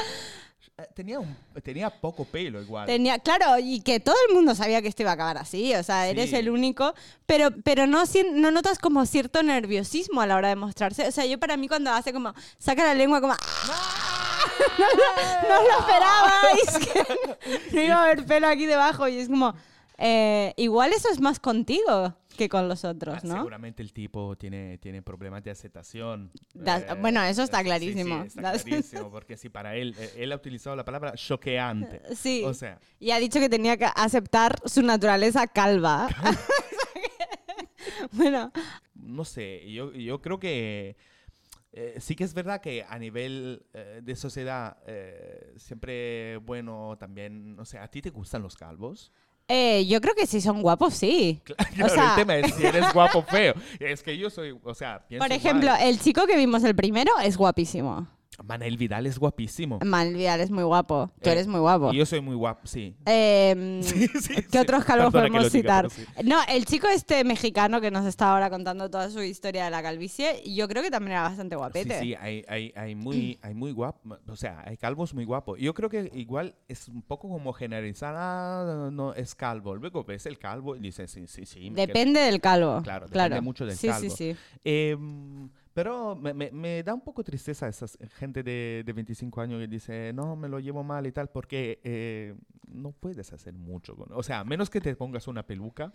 Eh, 0.78 0.86
Tenía, 0.94 1.18
un, 1.18 1.34
tenía 1.64 1.88
poco 1.88 2.26
pelo 2.26 2.60
igual. 2.60 2.84
Tenía, 2.84 3.18
claro, 3.18 3.58
y 3.58 3.80
que 3.80 3.98
todo 3.98 4.14
el 4.28 4.34
mundo 4.34 4.54
sabía 4.54 4.82
que 4.82 4.88
esto 4.88 5.02
iba 5.02 5.12
a 5.12 5.14
acabar 5.14 5.38
así, 5.38 5.74
o 5.74 5.82
sea, 5.82 6.06
eres 6.06 6.28
Sí. 6.28 6.36
el 6.36 6.50
único, 6.50 6.94
pero, 7.24 7.48
pero 7.64 7.86
no, 7.86 8.02
no 8.34 8.50
notas 8.50 8.78
como 8.78 9.06
cierto 9.06 9.42
nerviosismo 9.42 10.20
a 10.20 10.26
la 10.26 10.36
hora 10.36 10.50
de 10.50 10.56
mostrarse. 10.56 11.08
O 11.08 11.12
sea, 11.12 11.24
yo 11.24 11.38
para 11.40 11.56
mí 11.56 11.66
cuando 11.66 11.90
hace 11.90 12.12
como, 12.12 12.34
saca 12.58 12.84
la 12.84 12.92
lengua 12.92 13.22
como... 13.22 13.32
no, 14.78 14.86
lo- 14.96 15.48
no 15.48 15.62
lo 15.62 15.78
esperabais, 15.80 16.88
que 17.70 17.76
no 17.76 17.82
iba 17.82 17.94
a 17.96 18.04
haber 18.04 18.24
pelo 18.26 18.48
aquí 18.48 18.66
debajo 18.66 19.08
y 19.08 19.18
es 19.18 19.28
como, 19.28 19.54
eh, 19.98 20.52
igual 20.56 20.92
eso 20.92 21.08
es 21.10 21.20
más 21.20 21.40
contigo 21.40 22.14
que 22.36 22.50
con 22.50 22.68
los 22.68 22.84
otros, 22.84 23.14
Ah, 23.16 23.20
¿no? 23.24 23.34
Seguramente 23.36 23.82
el 23.82 23.94
tipo 23.94 24.36
tiene, 24.36 24.76
tiene 24.76 25.00
problemas 25.00 25.42
de 25.42 25.50
aceptación. 25.50 26.30
Das- 26.52 26.84
bueno, 27.00 27.22
eso 27.22 27.42
está 27.42 27.58
sí, 27.58 27.62
sí, 27.62 27.66
clarísimo. 27.66 28.22
está 28.24 28.42
Das- 28.42 28.62
clarísimo, 28.62 29.10
porque 29.10 29.38
si 29.38 29.48
para 29.48 29.74
él, 29.74 29.94
eh, 29.98 30.12
él 30.18 30.32
ha 30.32 30.36
utilizado 30.36 30.76
la 30.76 30.84
palabra 30.84 31.14
choqueante. 31.14 32.02
Sí. 32.14 32.42
O 32.44 32.52
sea, 32.52 32.78
Y 33.00 33.10
ha 33.12 33.18
dicho 33.18 33.40
que 33.40 33.48
tenía 33.48 33.78
que 33.78 33.86
aceptar 33.94 34.56
su 34.66 34.82
naturaleza 34.82 35.46
calva. 35.46 36.08
bueno, 38.12 38.52
no 38.94 39.24
sé, 39.24 39.70
yo, 39.72 39.92
yo 39.92 40.20
creo 40.20 40.38
que 40.38 40.96
eh, 41.76 41.94
sí 42.00 42.16
que 42.16 42.24
es 42.24 42.34
verdad 42.34 42.60
que 42.60 42.84
a 42.88 42.98
nivel 42.98 43.64
eh, 43.74 44.00
de 44.02 44.16
sociedad 44.16 44.78
eh, 44.86 45.52
siempre 45.56 46.38
bueno 46.38 46.96
también, 46.98 47.56
o 47.60 47.64
sea, 47.64 47.84
¿a 47.84 47.88
ti 47.88 48.02
te 48.02 48.10
gustan 48.10 48.42
los 48.42 48.56
calvos? 48.56 49.12
Yo 49.86 50.00
creo 50.00 50.14
que 50.16 50.26
si 50.26 50.40
son 50.40 50.60
guapos, 50.60 50.94
sí. 50.94 51.40
Claro, 51.44 51.88
sea- 51.94 52.10
el 52.10 52.16
tema 52.16 52.36
es 52.36 52.52
si 52.54 52.66
eres 52.66 52.92
guapo 52.92 53.20
o 53.20 53.22
feo. 53.22 53.54
Es 53.78 54.02
que 54.02 54.18
yo 54.18 54.28
soy, 54.28 54.58
o 54.64 54.74
sea, 54.74 55.06
pienso 55.06 55.24
Por 55.24 55.32
ejemplo, 55.32 55.70
el 55.80 56.00
chico 56.00 56.26
que 56.26 56.36
vimos 56.36 56.64
el 56.64 56.74
primero 56.74 57.12
es 57.22 57.36
guapísimo. 57.36 58.08
Manel 58.44 58.76
Vidal 58.76 59.06
es 59.06 59.18
guapísimo. 59.18 59.78
Mal 59.84 60.14
Vidal 60.14 60.40
es 60.40 60.50
muy 60.50 60.64
guapo. 60.64 61.10
Tú 61.22 61.28
Eh, 61.30 61.32
eres 61.32 61.46
muy 61.46 61.60
guapo. 61.60 61.92
Y 61.92 61.96
yo 61.96 62.06
soy 62.06 62.20
muy 62.20 62.34
guapo, 62.36 62.66
sí. 62.66 62.94
Em, 63.04 63.82
Sí, 63.82 64.08
sí, 64.08 64.34
¿Qué 64.34 64.42
sí. 64.50 64.58
otros 64.58 64.84
calvos 64.84 65.12
Perdona 65.12 65.28
podemos 65.38 65.52
diga, 65.52 65.82
citar? 65.82 65.90
sí. 65.90 66.04
No, 66.24 66.38
el 66.48 66.64
chico 66.66 66.88
este 66.88 67.24
mexicano 67.24 67.80
que 67.80 67.90
nos 67.90 68.06
está 68.06 68.32
ahora 68.32 68.50
contando 68.50 68.90
toda 68.90 69.10
su 69.10 69.22
historia 69.22 69.64
de 69.64 69.70
la 69.70 69.82
calvicie, 69.82 70.42
yo 70.46 70.68
creo 70.68 70.82
que 70.82 70.90
también 70.90 71.12
era 71.12 71.22
bastante 71.22 71.56
guapete. 71.56 71.98
Sí, 72.00 72.06
sí, 72.08 72.14
hay, 72.14 72.44
hay, 72.48 72.72
hay 72.76 72.94
muy, 72.94 73.38
hay 73.42 73.54
muy 73.54 73.72
guapos, 73.72 74.18
o 74.28 74.36
sea, 74.36 74.62
hay 74.66 74.76
calvos 74.76 75.14
muy 75.14 75.24
guapos. 75.24 75.58
Yo 75.58 75.74
creo 75.74 75.88
que 75.88 76.10
igual 76.14 76.54
es 76.68 76.88
un 76.88 77.02
poco 77.02 77.28
como 77.28 77.52
generalizar, 77.52 78.14
ah, 78.18 78.88
no, 78.92 79.14
es 79.14 79.34
calvo. 79.34 79.74
Luego 79.76 80.04
ves 80.04 80.26
el 80.26 80.38
calvo 80.38 80.76
y 80.76 80.80
dices, 80.80 81.10
sí, 81.10 81.26
sí, 81.26 81.46
sí. 81.46 81.70
Depende 81.70 82.20
del 82.20 82.40
calvo. 82.40 82.80
Claro, 82.82 83.06
depende 83.08 83.40
mucho 83.40 83.64
del 83.66 83.76
sí, 83.76 83.88
calvo. 83.88 84.10
Sí, 84.10 84.34
sí, 84.34 84.36
Em, 84.64 85.48
pero 85.76 86.16
me, 86.16 86.82
da 86.82 86.94
un 86.94 87.02
poco 87.02 87.22
tristeza 87.22 87.68
esa 87.68 87.84
gente 88.14 88.42
de, 88.42 88.82
de 88.86 88.92
25 88.94 89.42
años 89.42 89.60
que 89.60 89.68
dice, 89.68 90.10
no, 90.14 90.34
me 90.34 90.48
lo 90.48 90.58
llevo 90.58 90.82
mal 90.82 91.06
y 91.06 91.12
tal, 91.12 91.28
porque 91.28 91.82
eh, 91.84 92.34
no 92.66 92.92
puedes 92.92 93.30
hacer 93.34 93.52
mucho. 93.52 93.94
con- 93.94 94.10
O 94.14 94.22
sea, 94.22 94.40
a 94.40 94.44
menos 94.44 94.70
que 94.70 94.80
te 94.80 94.96
pongas 94.96 95.28
una 95.28 95.42
peluca. 95.46 95.92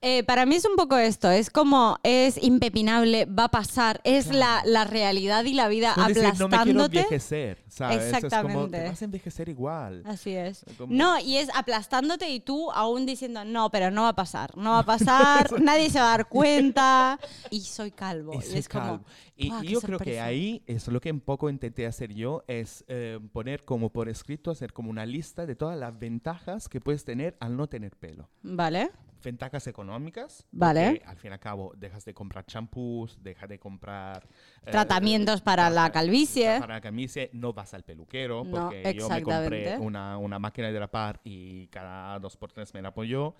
Eh, 0.00 0.22
para 0.22 0.46
mí 0.46 0.54
es 0.54 0.64
un 0.64 0.76
poco 0.76 0.96
esto, 0.96 1.28
es 1.28 1.50
como, 1.50 1.98
es 2.04 2.40
impepinable, 2.40 3.24
va 3.24 3.44
a 3.44 3.48
pasar, 3.50 4.00
es 4.04 4.32
la, 4.32 4.62
la 4.64 4.84
realidad 4.84 5.44
y 5.44 5.54
la 5.54 5.66
vida 5.66 5.92
No 5.96 6.06
decir, 6.06 6.22
no 6.22 6.28
me 6.28 6.34
quiero 6.34 6.46
aplastándote. 6.46 6.98
envejecer, 7.00 7.64
¿sabes? 7.66 7.96
Es 7.96 8.04
como, 8.12 8.16
Exactamente. 8.26 8.78
te 8.78 8.88
vas 8.90 9.02
a 9.02 9.04
envejecer 9.06 9.48
igual. 9.48 10.02
Así 10.06 10.36
es. 10.36 10.64
Como- 10.78 10.94
No, 10.94 11.18
y 11.18 11.38
es 11.38 11.48
aplastándote 11.52 12.30
y 12.30 12.38
tú 12.38 12.70
aún 12.70 13.06
diciendo, 13.06 13.44
no, 13.44 13.72
pero 13.72 13.90
no 13.90 14.02
va 14.02 14.10
a 14.10 14.14
pasar, 14.14 14.56
no 14.56 14.70
va 14.70 14.78
a 14.78 14.84
pasar, 15.48 15.60
nadie 15.60 15.90
se 15.90 15.98
va 15.98 16.14
a 16.14 16.16
dar 16.18 16.28
cuenta 16.28 17.18
y 17.50 17.60
soy 17.62 17.90
calvo. 17.90 18.34
Y 18.38 18.42
soy 18.42 18.58
es 18.60 18.68
como, 18.68 18.84
calvo. 18.84 19.04
Y, 19.34 19.48
"Buah, 19.48 19.58
y 19.64 19.66
qué 19.66 19.72
yo 19.72 19.80
creo 19.80 19.98
que 19.98 20.04
sorpresa". 20.04 20.24
ahí 20.26 20.62
es 20.68 20.86
lo 20.86 21.00
que 21.00 21.10
un 21.10 21.20
poco 21.20 21.50
intenté 21.50 21.86
hacer 21.86 22.14
yo, 22.14 22.44
es 22.46 22.84
eh, 22.86 23.18
poner 23.32 23.64
como 23.64 23.90
por 23.90 24.08
escrito, 24.08 24.52
hacer 24.52 24.72
como 24.72 24.90
una 24.90 25.04
lista 25.06 25.44
de 25.44 25.56
todas 25.56 25.76
las 25.76 25.98
ventajas 25.98 26.68
que 26.68 26.80
puedes 26.80 27.04
tener 27.04 27.36
al 27.40 27.56
no 27.56 27.66
tener 27.68 27.96
pelo. 27.96 28.28
Vale, 28.44 28.92
Ventajas 29.22 29.66
económicas. 29.66 30.46
Vale. 30.52 31.02
Al 31.06 31.16
fin 31.16 31.30
y 31.30 31.34
al 31.34 31.40
cabo, 31.40 31.72
dejas 31.76 32.04
de 32.04 32.14
comprar 32.14 32.46
champús, 32.46 33.18
dejas 33.22 33.48
de 33.48 33.58
comprar... 33.58 34.26
eh, 34.64 34.70
Tratamientos 34.70 35.40
para 35.40 35.68
la 35.70 35.90
calvicie. 35.90 36.60
Para 36.60 36.74
la 36.74 36.80
calvicie, 36.80 37.30
no 37.32 37.52
vas 37.52 37.74
al 37.74 37.82
peluquero, 37.82 38.44
No, 38.44 38.50
porque 38.70 38.94
yo 38.94 39.08
me 39.08 39.22
compré 39.22 39.76
una, 39.78 40.18
una 40.18 40.38
máquina 40.38 40.70
de 40.70 40.78
rapar 40.78 41.20
y 41.24 41.66
cada 41.68 42.18
dos 42.18 42.36
por 42.36 42.52
tres 42.52 42.72
me 42.74 42.82
la 42.82 42.88
apoyo. 42.88 43.34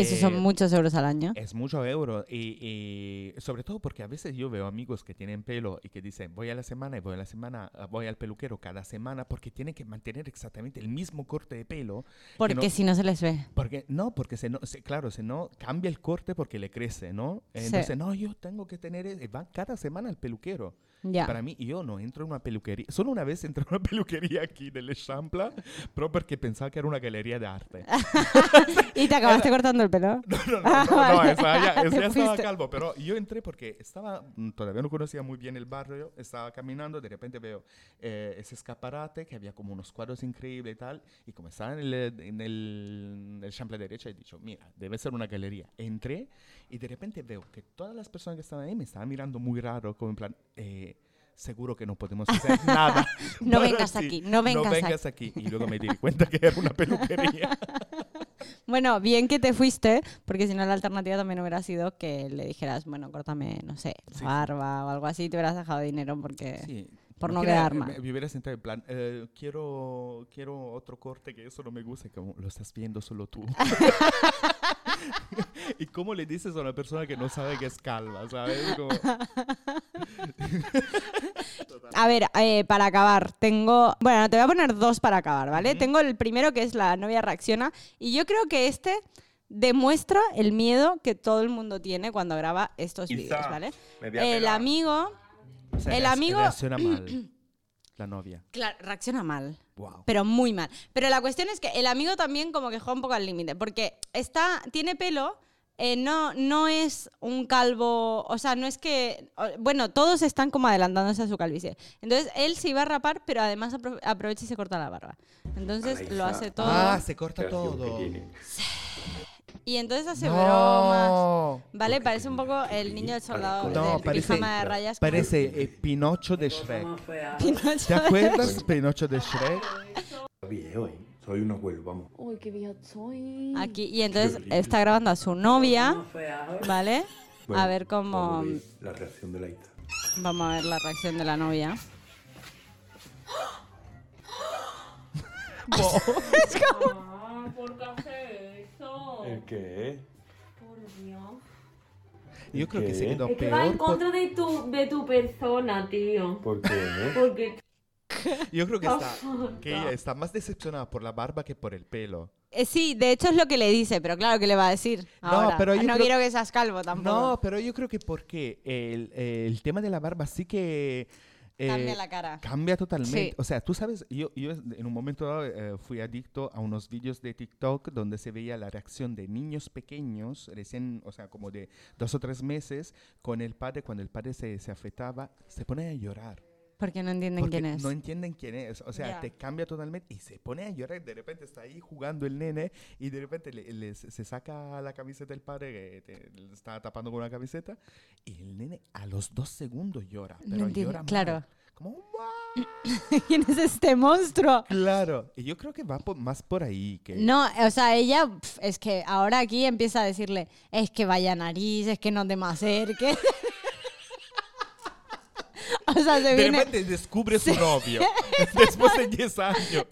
Esos 0.00 0.18
son 0.18 0.34
Eh, 0.34 0.38
muchos 0.38 0.72
euros 0.72 0.94
al 0.94 1.04
año. 1.04 1.32
es 1.36 1.54
mucho 1.54 1.84
euro 1.84 2.24
y, 2.28 2.58
y 2.60 3.34
sobre 3.40 3.62
todo 3.64 3.78
porque 3.80 4.02
a 4.02 4.06
veces 4.06 4.34
yo 4.36 4.50
veo 4.50 4.66
amigos 4.66 5.02
que 5.04 5.14
tienen 5.14 5.42
pelo 5.42 5.80
y 5.82 5.88
que 5.88 6.00
dicen 6.02 6.34
voy 6.34 6.50
a 6.50 6.54
la 6.54 6.62
semana 6.62 6.96
y 6.96 7.00
voy 7.00 7.14
a 7.14 7.16
la 7.16 7.26
semana, 7.26 7.70
ah, 7.74 7.86
voy 7.86 8.06
al 8.06 8.16
peluquero 8.16 8.58
cada 8.58 8.84
semana 8.84 9.26
porque 9.26 9.50
tienen 9.50 9.74
que 9.74 9.84
mantener 9.84 10.28
exactamente 10.28 10.80
el 10.80 10.88
mismo 10.88 11.26
corte 11.26 11.54
de 11.56 11.64
pelo. 11.64 12.02
que 12.04 12.08
Porque 12.38 12.54
no- 12.54 12.62
si 12.70 12.84
no 12.84 12.94
se 12.94 13.04
les 13.04 13.20
ve. 13.22 13.46
porque 13.54 13.84
no, 13.88 14.14
porque 14.14 14.36
se 14.36 14.50
no, 14.50 14.60
se- 14.62 14.82
claro, 14.82 15.10
se 15.10 15.22
no 15.22 15.50
cambia 15.58 15.88
el 15.88 16.00
corte 16.00 16.34
porque 16.34 16.58
le 16.58 16.70
crece, 16.70 17.12
¿no? 17.12 17.42
Sí. 17.54 17.66
Entonces, 17.66 17.96
no, 17.96 18.14
yo 18.14 18.34
tengo 18.34 18.66
que 18.66 18.78
tener, 18.78 19.06
e- 19.06 19.28
van 19.28 19.46
cada 19.52 19.76
semana 19.76 20.08
al 20.08 20.16
peluquero. 20.16 20.74
Ya. 21.02 21.26
Para 21.26 21.42
mí, 21.42 21.56
yo 21.58 21.82
no 21.82 22.00
entro 22.00 22.24
en 22.24 22.30
una 22.30 22.40
peluquería. 22.40 22.86
Solo 22.88 23.10
una 23.10 23.24
vez 23.24 23.44
entré 23.44 23.62
en 23.62 23.74
una 23.74 23.82
peluquería 23.90 24.42
aquí 24.42 24.70
del 24.70 24.94
Champla, 24.94 25.52
pero 25.94 26.10
porque 26.10 26.36
pensaba 26.36 26.70
que 26.70 26.78
era 26.78 26.88
una 26.88 26.98
galería 26.98 27.38
de 27.38 27.46
arte. 27.46 27.84
¿Y 28.94 29.08
te 29.08 29.14
acabaste 29.14 29.50
cortando 29.50 29.82
el 29.82 29.90
pelo? 29.90 30.22
No, 30.26 30.38
no, 30.46 30.60
no, 30.60 30.84
no, 30.84 31.14
no, 31.14 31.22
esa 31.24 31.42
ya, 31.42 31.82
esa 31.82 32.00
ya 32.00 32.06
estaba 32.06 32.36
calvo, 32.36 32.70
pero 32.70 32.94
yo 32.96 33.16
entré 33.16 33.42
porque 33.42 33.76
estaba, 33.80 34.22
mm, 34.36 34.50
todavía 34.50 34.82
no 34.82 34.90
conocía 34.90 35.22
muy 35.22 35.36
bien 35.36 35.56
el 35.56 35.64
barrio, 35.64 36.12
estaba 36.16 36.50
caminando, 36.52 37.00
de 37.00 37.08
repente 37.08 37.38
veo 37.38 37.64
eh, 38.00 38.34
ese 38.38 38.54
escaparate 38.54 39.26
que 39.26 39.36
había 39.36 39.52
como 39.52 39.72
unos 39.72 39.92
cuadros 39.92 40.22
increíbles 40.22 40.74
y 40.74 40.76
tal, 40.76 41.02
y 41.26 41.32
como 41.32 41.48
estaba 41.48 41.74
en 41.74 41.80
el, 41.80 41.94
en 41.94 42.40
el, 42.40 43.40
el 43.42 43.52
Champla 43.52 43.78
derecha, 43.78 44.08
he 44.10 44.14
dicho, 44.14 44.38
mira, 44.38 44.68
debe 44.76 44.98
ser 44.98 45.14
una 45.14 45.26
galería. 45.26 45.68
Entré 45.76 46.28
y 46.68 46.78
de 46.78 46.88
repente 46.88 47.22
veo 47.22 47.42
que 47.52 47.62
todas 47.62 47.94
las 47.94 48.08
personas 48.08 48.36
que 48.36 48.42
estaban 48.42 48.66
ahí 48.68 48.74
me 48.74 48.84
estaban 48.84 49.08
mirando 49.08 49.38
muy 49.38 49.60
raro, 49.60 49.96
como 49.96 50.10
en 50.10 50.16
plan, 50.16 50.36
eh, 50.56 50.96
seguro 51.34 51.76
que 51.76 51.86
no 51.86 51.94
podemos 51.96 52.28
hacer 52.28 52.58
nada. 52.66 53.06
No 53.40 53.60
vengas 53.60 53.92
ti. 53.92 53.98
aquí, 53.98 54.20
no 54.22 54.42
vengas 54.42 55.06
aquí. 55.06 55.32
Y 55.36 55.48
luego 55.48 55.66
me 55.66 55.78
di 55.78 55.88
cuenta 55.96 56.26
que 56.26 56.38
era 56.42 56.58
una 56.58 56.70
peluquería. 56.70 57.58
Bueno, 58.68 59.00
bien 59.00 59.28
que 59.28 59.38
te 59.38 59.52
fuiste, 59.52 60.02
porque 60.24 60.48
si 60.48 60.54
no 60.54 60.64
la 60.66 60.72
alternativa 60.72 61.16
también 61.16 61.38
hubiera 61.40 61.62
sido 61.62 61.96
que 61.96 62.28
le 62.28 62.46
dijeras, 62.46 62.84
bueno, 62.84 63.10
córtame, 63.12 63.60
no 63.64 63.76
sé, 63.76 63.94
la 64.10 64.18
Sí. 64.18 64.24
barba 64.24 64.84
o 64.84 64.88
algo 64.88 65.06
así, 65.06 65.24
y 65.24 65.28
te 65.28 65.36
hubieras 65.36 65.54
dejado 65.56 65.80
dinero 65.80 66.20
porque... 66.20 66.60
Sí. 66.66 66.86
Por 67.18 67.32
no 67.32 67.42
Imagina, 67.42 67.54
quedar 67.54 67.72
eh, 67.72 67.78
mal. 67.78 67.88
Me, 67.88 67.98
me 68.00 68.10
hubiera 68.10 68.28
sentado 68.28 68.54
en 68.54 68.60
plan, 68.60 68.84
eh, 68.88 69.26
quiero, 69.38 70.26
quiero 70.32 70.72
otro 70.72 70.98
corte 70.98 71.34
que 71.34 71.46
eso 71.46 71.62
no 71.62 71.70
me 71.70 71.82
gusta, 71.82 72.08
como 72.10 72.34
lo 72.38 72.48
estás 72.48 72.72
viendo 72.74 73.00
solo 73.00 73.26
tú. 73.26 73.44
¿Y 75.78 75.86
cómo 75.86 76.14
le 76.14 76.26
dices 76.26 76.54
a 76.56 76.60
una 76.60 76.74
persona 76.74 77.06
que 77.06 77.16
no 77.16 77.28
sabe 77.28 77.56
que 77.58 77.66
es 77.66 77.78
calva, 77.78 78.28
sabes? 78.28 78.74
Como- 78.76 78.88
A 81.94 82.08
ver, 82.08 82.26
eh, 82.34 82.64
para 82.64 82.86
acabar, 82.86 83.32
tengo... 83.32 83.94
Bueno, 84.00 84.28
te 84.28 84.36
voy 84.36 84.44
a 84.44 84.48
poner 84.48 84.74
dos 84.74 85.00
para 85.00 85.18
acabar, 85.18 85.50
¿vale? 85.50 85.74
Tengo 85.74 85.98
el 86.00 86.16
primero 86.16 86.52
que 86.52 86.62
es 86.62 86.74
la 86.74 86.96
novia 86.96 87.22
reacciona 87.22 87.72
y 87.98 88.14
yo 88.14 88.26
creo 88.26 88.46
que 88.48 88.68
este 88.68 88.94
demuestra 89.48 90.20
el 90.34 90.52
miedo 90.52 91.00
que 91.02 91.14
todo 91.14 91.40
el 91.40 91.48
mundo 91.48 91.80
tiene 91.80 92.12
cuando 92.12 92.36
graba 92.36 92.72
estos 92.76 93.08
vídeos, 93.08 93.48
¿vale? 93.48 93.70
El 94.02 94.46
amigo... 94.46 95.12
o 95.76 95.80
sea, 95.80 95.96
El 95.96 96.04
reacc- 96.04 96.12
amigo- 96.12 96.38
Reacciona 96.40 96.78
mal, 96.78 97.30
la 97.96 98.06
novia. 98.06 98.44
Claro, 98.50 98.76
reacciona 98.80 99.22
mal. 99.22 99.58
Wow. 99.76 100.04
pero 100.06 100.24
muy 100.24 100.54
mal. 100.54 100.70
Pero 100.94 101.10
la 101.10 101.20
cuestión 101.20 101.48
es 101.50 101.60
que 101.60 101.68
el 101.68 101.86
amigo 101.86 102.16
también 102.16 102.50
como 102.50 102.70
que 102.70 102.78
juega 102.80 102.94
un 102.94 103.02
poco 103.02 103.12
al 103.12 103.26
límite, 103.26 103.54
porque 103.54 103.98
está, 104.14 104.62
tiene 104.72 104.96
pelo, 104.96 105.38
eh, 105.76 105.96
no, 105.96 106.32
no 106.32 106.66
es 106.66 107.10
un 107.20 107.44
calvo, 107.46 108.22
o 108.24 108.38
sea, 108.38 108.56
no 108.56 108.66
es 108.66 108.78
que, 108.78 109.30
bueno, 109.58 109.90
todos 109.90 110.22
están 110.22 110.50
como 110.50 110.68
adelantándose 110.68 111.22
a 111.24 111.28
su 111.28 111.36
calvicie. 111.36 111.76
Entonces 112.00 112.32
él 112.36 112.56
se 112.56 112.70
iba 112.70 112.80
a 112.80 112.84
rapar, 112.86 113.22
pero 113.26 113.42
además 113.42 113.74
apro- 113.74 113.98
aprovecha 114.02 114.46
y 114.46 114.48
se 114.48 114.56
corta 114.56 114.78
la 114.78 114.88
barba. 114.88 115.18
Entonces 115.56 116.10
lo 116.10 116.24
hace 116.24 116.50
todo. 116.50 116.68
Ah, 116.70 116.98
se 117.04 117.14
corta 117.14 117.46
todo. 117.50 117.98
tiene. 117.98 118.30
Y 119.64 119.76
entonces 119.78 120.06
hace 120.06 120.28
bromas. 120.28 121.08
No, 121.08 121.62
¿Vale? 121.72 122.00
Parece 122.00 122.28
un 122.28 122.36
poco 122.36 122.64
el 122.70 122.94
niño 122.94 123.14
del 123.14 123.22
soldado 123.22 123.68
no 123.70 123.94
del 123.94 124.02
parece, 124.02 124.34
pijama 124.34 124.58
de 124.60 124.64
rayas. 124.64 124.98
como- 124.98 125.10
parece 125.10 125.62
eh, 125.62 125.68
Pinocho 125.68 126.36
de 126.36 126.48
Shrek. 126.48 126.86
Pinocho. 127.38 127.86
¿Te 127.86 127.94
acuerdas 127.94 128.62
Pinocho 128.64 129.08
de 129.08 129.18
Shrek? 129.18 129.62
Viejo, 130.48 130.86
¿eh? 130.86 130.94
Soy 131.24 131.40
un 131.40 131.50
abuelo, 131.50 131.82
vamos. 131.82 132.06
Uy, 132.16 132.36
qué 132.38 132.50
vieja 132.52 132.72
soy. 132.82 133.54
Aquí, 133.58 133.84
y 133.86 134.02
entonces 134.02 134.40
está 134.50 134.78
grabando 134.80 135.10
a 135.10 135.16
su 135.16 135.34
novia, 135.34 135.96
¿vale? 136.68 136.98
a 136.98 137.04
Bueno, 137.48 137.66
ver 137.68 137.86
cómo... 137.88 138.20
vamos 138.30 138.46
a 138.46 138.48
ver 138.52 138.62
La 138.80 138.92
reacción 138.92 139.32
de 139.32 139.40
la 139.40 139.48
Ita. 139.48 139.68
Vamos 140.18 140.46
a 140.48 140.54
ver 140.54 140.64
la 140.64 140.78
reacción 140.78 141.18
de 141.18 141.24
la 141.24 141.36
novia. 141.36 141.76
Ah, 147.28 147.48
¿por 147.56 147.76
eso? 149.34 149.42
qué? 149.46 149.98
Por 150.60 151.04
Dios. 151.04 151.20
Yo 152.52 152.68
creo 152.68 152.82
que 152.82 152.94
se 152.94 153.06
quedó 153.06 153.28
Es 153.28 153.36
que 153.36 153.50
va 153.50 153.66
en 153.66 153.72
peor. 153.72 153.78
por- 153.78 153.86
contra 153.86 154.10
de 154.10 154.28
tu, 154.28 154.70
de 154.70 154.86
tu 154.86 155.04
persona, 155.06 155.88
tío. 155.88 156.40
¿Por 156.40 156.60
qué? 156.62 156.70
Porque 157.14 157.58
Yo 158.52 158.66
creo 158.66 158.80
que, 158.80 158.86
está, 158.86 159.14
Oh, 159.26 159.50
que 159.60 159.70
ella 159.70 159.90
está 159.90 160.14
más 160.14 160.32
decepcionada 160.32 160.88
por 160.88 161.02
la 161.02 161.12
barba 161.12 161.44
que 161.44 161.54
por 161.54 161.74
el 161.74 161.84
pelo. 161.84 162.30
Eh, 162.50 162.64
sí, 162.64 162.94
de 162.94 163.10
hecho 163.12 163.28
es 163.28 163.36
lo 163.36 163.46
que 163.46 163.58
le 163.58 163.68
dice, 163.70 164.00
pero 164.00 164.16
claro, 164.16 164.38
¿qué 164.38 164.46
le 164.46 164.56
va 164.56 164.68
a 164.68 164.70
decir? 164.70 165.06
No, 165.20 165.28
Ahora? 165.28 165.56
pero 165.58 165.74
yo 165.74 165.82
no 165.82 165.94
creo- 165.94 166.06
quiero 166.06 166.20
que 166.20 166.30
seas 166.30 166.50
calvo 166.52 166.82
tampoco. 166.82 167.14
No, 167.14 167.40
pero 167.42 167.58
yo 167.58 167.74
creo 167.74 167.88
que 167.88 167.98
porque 167.98 168.60
el, 168.64 169.12
el 169.12 169.60
tema 169.62 169.80
de 169.82 169.90
la 169.90 170.00
barba 170.00 170.26
sí 170.26 170.44
que... 170.44 171.08
eh, 171.58 171.68
Cambia 171.68 171.94
la 171.94 172.08
cara. 172.08 172.40
Cambia 172.40 172.76
totalmente. 172.76 173.30
Sí. 173.30 173.34
O 173.38 173.44
sea, 173.44 173.60
tú 173.60 173.72
sabes, 173.74 174.04
yo, 174.10 174.30
yo 174.34 174.52
en 174.52 174.86
un 174.86 174.92
momento 174.92 175.26
dado 175.26 175.46
eh, 175.46 175.78
fui 175.78 176.00
adicto 176.00 176.50
a 176.52 176.60
unos 176.60 176.88
vídeos 176.88 177.20
de 177.22 177.34
TikTok 177.34 177.90
donde 177.92 178.18
se 178.18 178.30
veía 178.30 178.56
la 178.56 178.70
reacción 178.70 179.14
de 179.14 179.26
niños 179.26 179.70
pequeños, 179.70 180.50
recién, 180.54 181.02
o 181.04 181.12
sea, 181.12 181.28
como 181.28 181.50
de 181.50 181.68
dos 181.98 182.14
o 182.14 182.20
tres 182.20 182.42
meses, 182.42 182.94
con 183.22 183.40
el 183.40 183.54
padre, 183.54 183.82
cuando 183.82 184.02
el 184.02 184.10
padre 184.10 184.34
se, 184.34 184.58
se 184.58 184.70
afectaba, 184.70 185.30
se 185.46 185.64
ponía 185.64 185.88
a 185.88 185.94
llorar. 185.94 186.45
Porque 186.76 187.02
no 187.02 187.10
entienden 187.10 187.42
Porque 187.44 187.60
quién 187.60 187.74
es. 187.74 187.82
no 187.82 187.90
entienden 187.90 188.32
quién 188.34 188.54
es. 188.54 188.82
O 188.82 188.92
sea, 188.92 189.06
Ya. 189.08 189.20
te 189.20 189.30
cambia 189.30 189.64
totalmente 189.66 190.12
y 190.14 190.18
se 190.18 190.38
pone 190.38 190.64
a 190.64 190.70
llorar. 190.70 191.02
De 191.02 191.14
repente 191.14 191.44
está 191.44 191.62
ahí 191.62 191.80
jugando 191.80 192.26
el 192.26 192.38
nene 192.38 192.70
y 192.98 193.08
de 193.08 193.20
repente 193.20 193.50
le, 193.52 193.72
le- 193.72 193.94
se 193.94 194.24
saca 194.24 194.80
la 194.82 194.92
camiseta 194.92 195.32
del 195.32 195.40
padre 195.40 195.72
que 195.72 196.02
te- 196.02 196.30
le 196.38 196.52
está 196.52 196.80
tapando 196.82 197.10
con 197.10 197.20
una 197.20 197.30
camiseta 197.30 197.78
y 198.26 198.42
el 198.42 198.58
nene 198.58 198.82
a 198.92 199.06
los 199.06 199.32
dos 199.34 199.48
segundos 199.48 200.06
llora. 200.08 200.36
No 200.44 200.50
Pero 200.50 200.66
entiendo, 200.66 200.90
llora 200.92 200.98
mal. 201.02 201.06
claro. 201.06 201.44
Como, 201.74 201.90
"Guau". 201.90 202.66
¿Quién 203.28 203.42
es 203.48 203.58
este 203.58 203.94
monstruo? 203.96 204.64
Claro. 204.68 205.30
Y 205.36 205.44
yo 205.44 205.56
creo 205.58 205.72
que 205.74 205.82
va 205.82 205.98
por- 205.98 206.16
más 206.16 206.42
por 206.42 206.62
ahí. 206.62 207.00
Que 207.04 207.16
No, 207.16 207.46
o 207.66 207.70
sea, 207.70 207.94
ella 207.96 208.30
es 208.62 208.78
que 208.78 209.02
ahora 209.06 209.40
aquí 209.40 209.64
empieza 209.64 210.00
a 210.02 210.04
decirle, 210.06 210.48
es 210.70 210.90
que 210.90 211.04
vaya 211.06 211.34
nariz, 211.34 211.86
es 211.86 211.98
que 211.98 212.10
no 212.10 212.26
te 212.26 212.36
me 212.36 212.46
acerques. 212.46 213.18
o 215.96 216.00
sea, 216.00 216.16
se 216.16 216.28
de 216.28 216.34
viene... 216.34 216.58
repente 216.58 216.84
descubre 216.84 217.38
su 217.38 217.54
novio. 217.54 218.00
Después 218.54 218.96
de 218.96 219.06
10 219.08 219.38
años. 219.38 219.86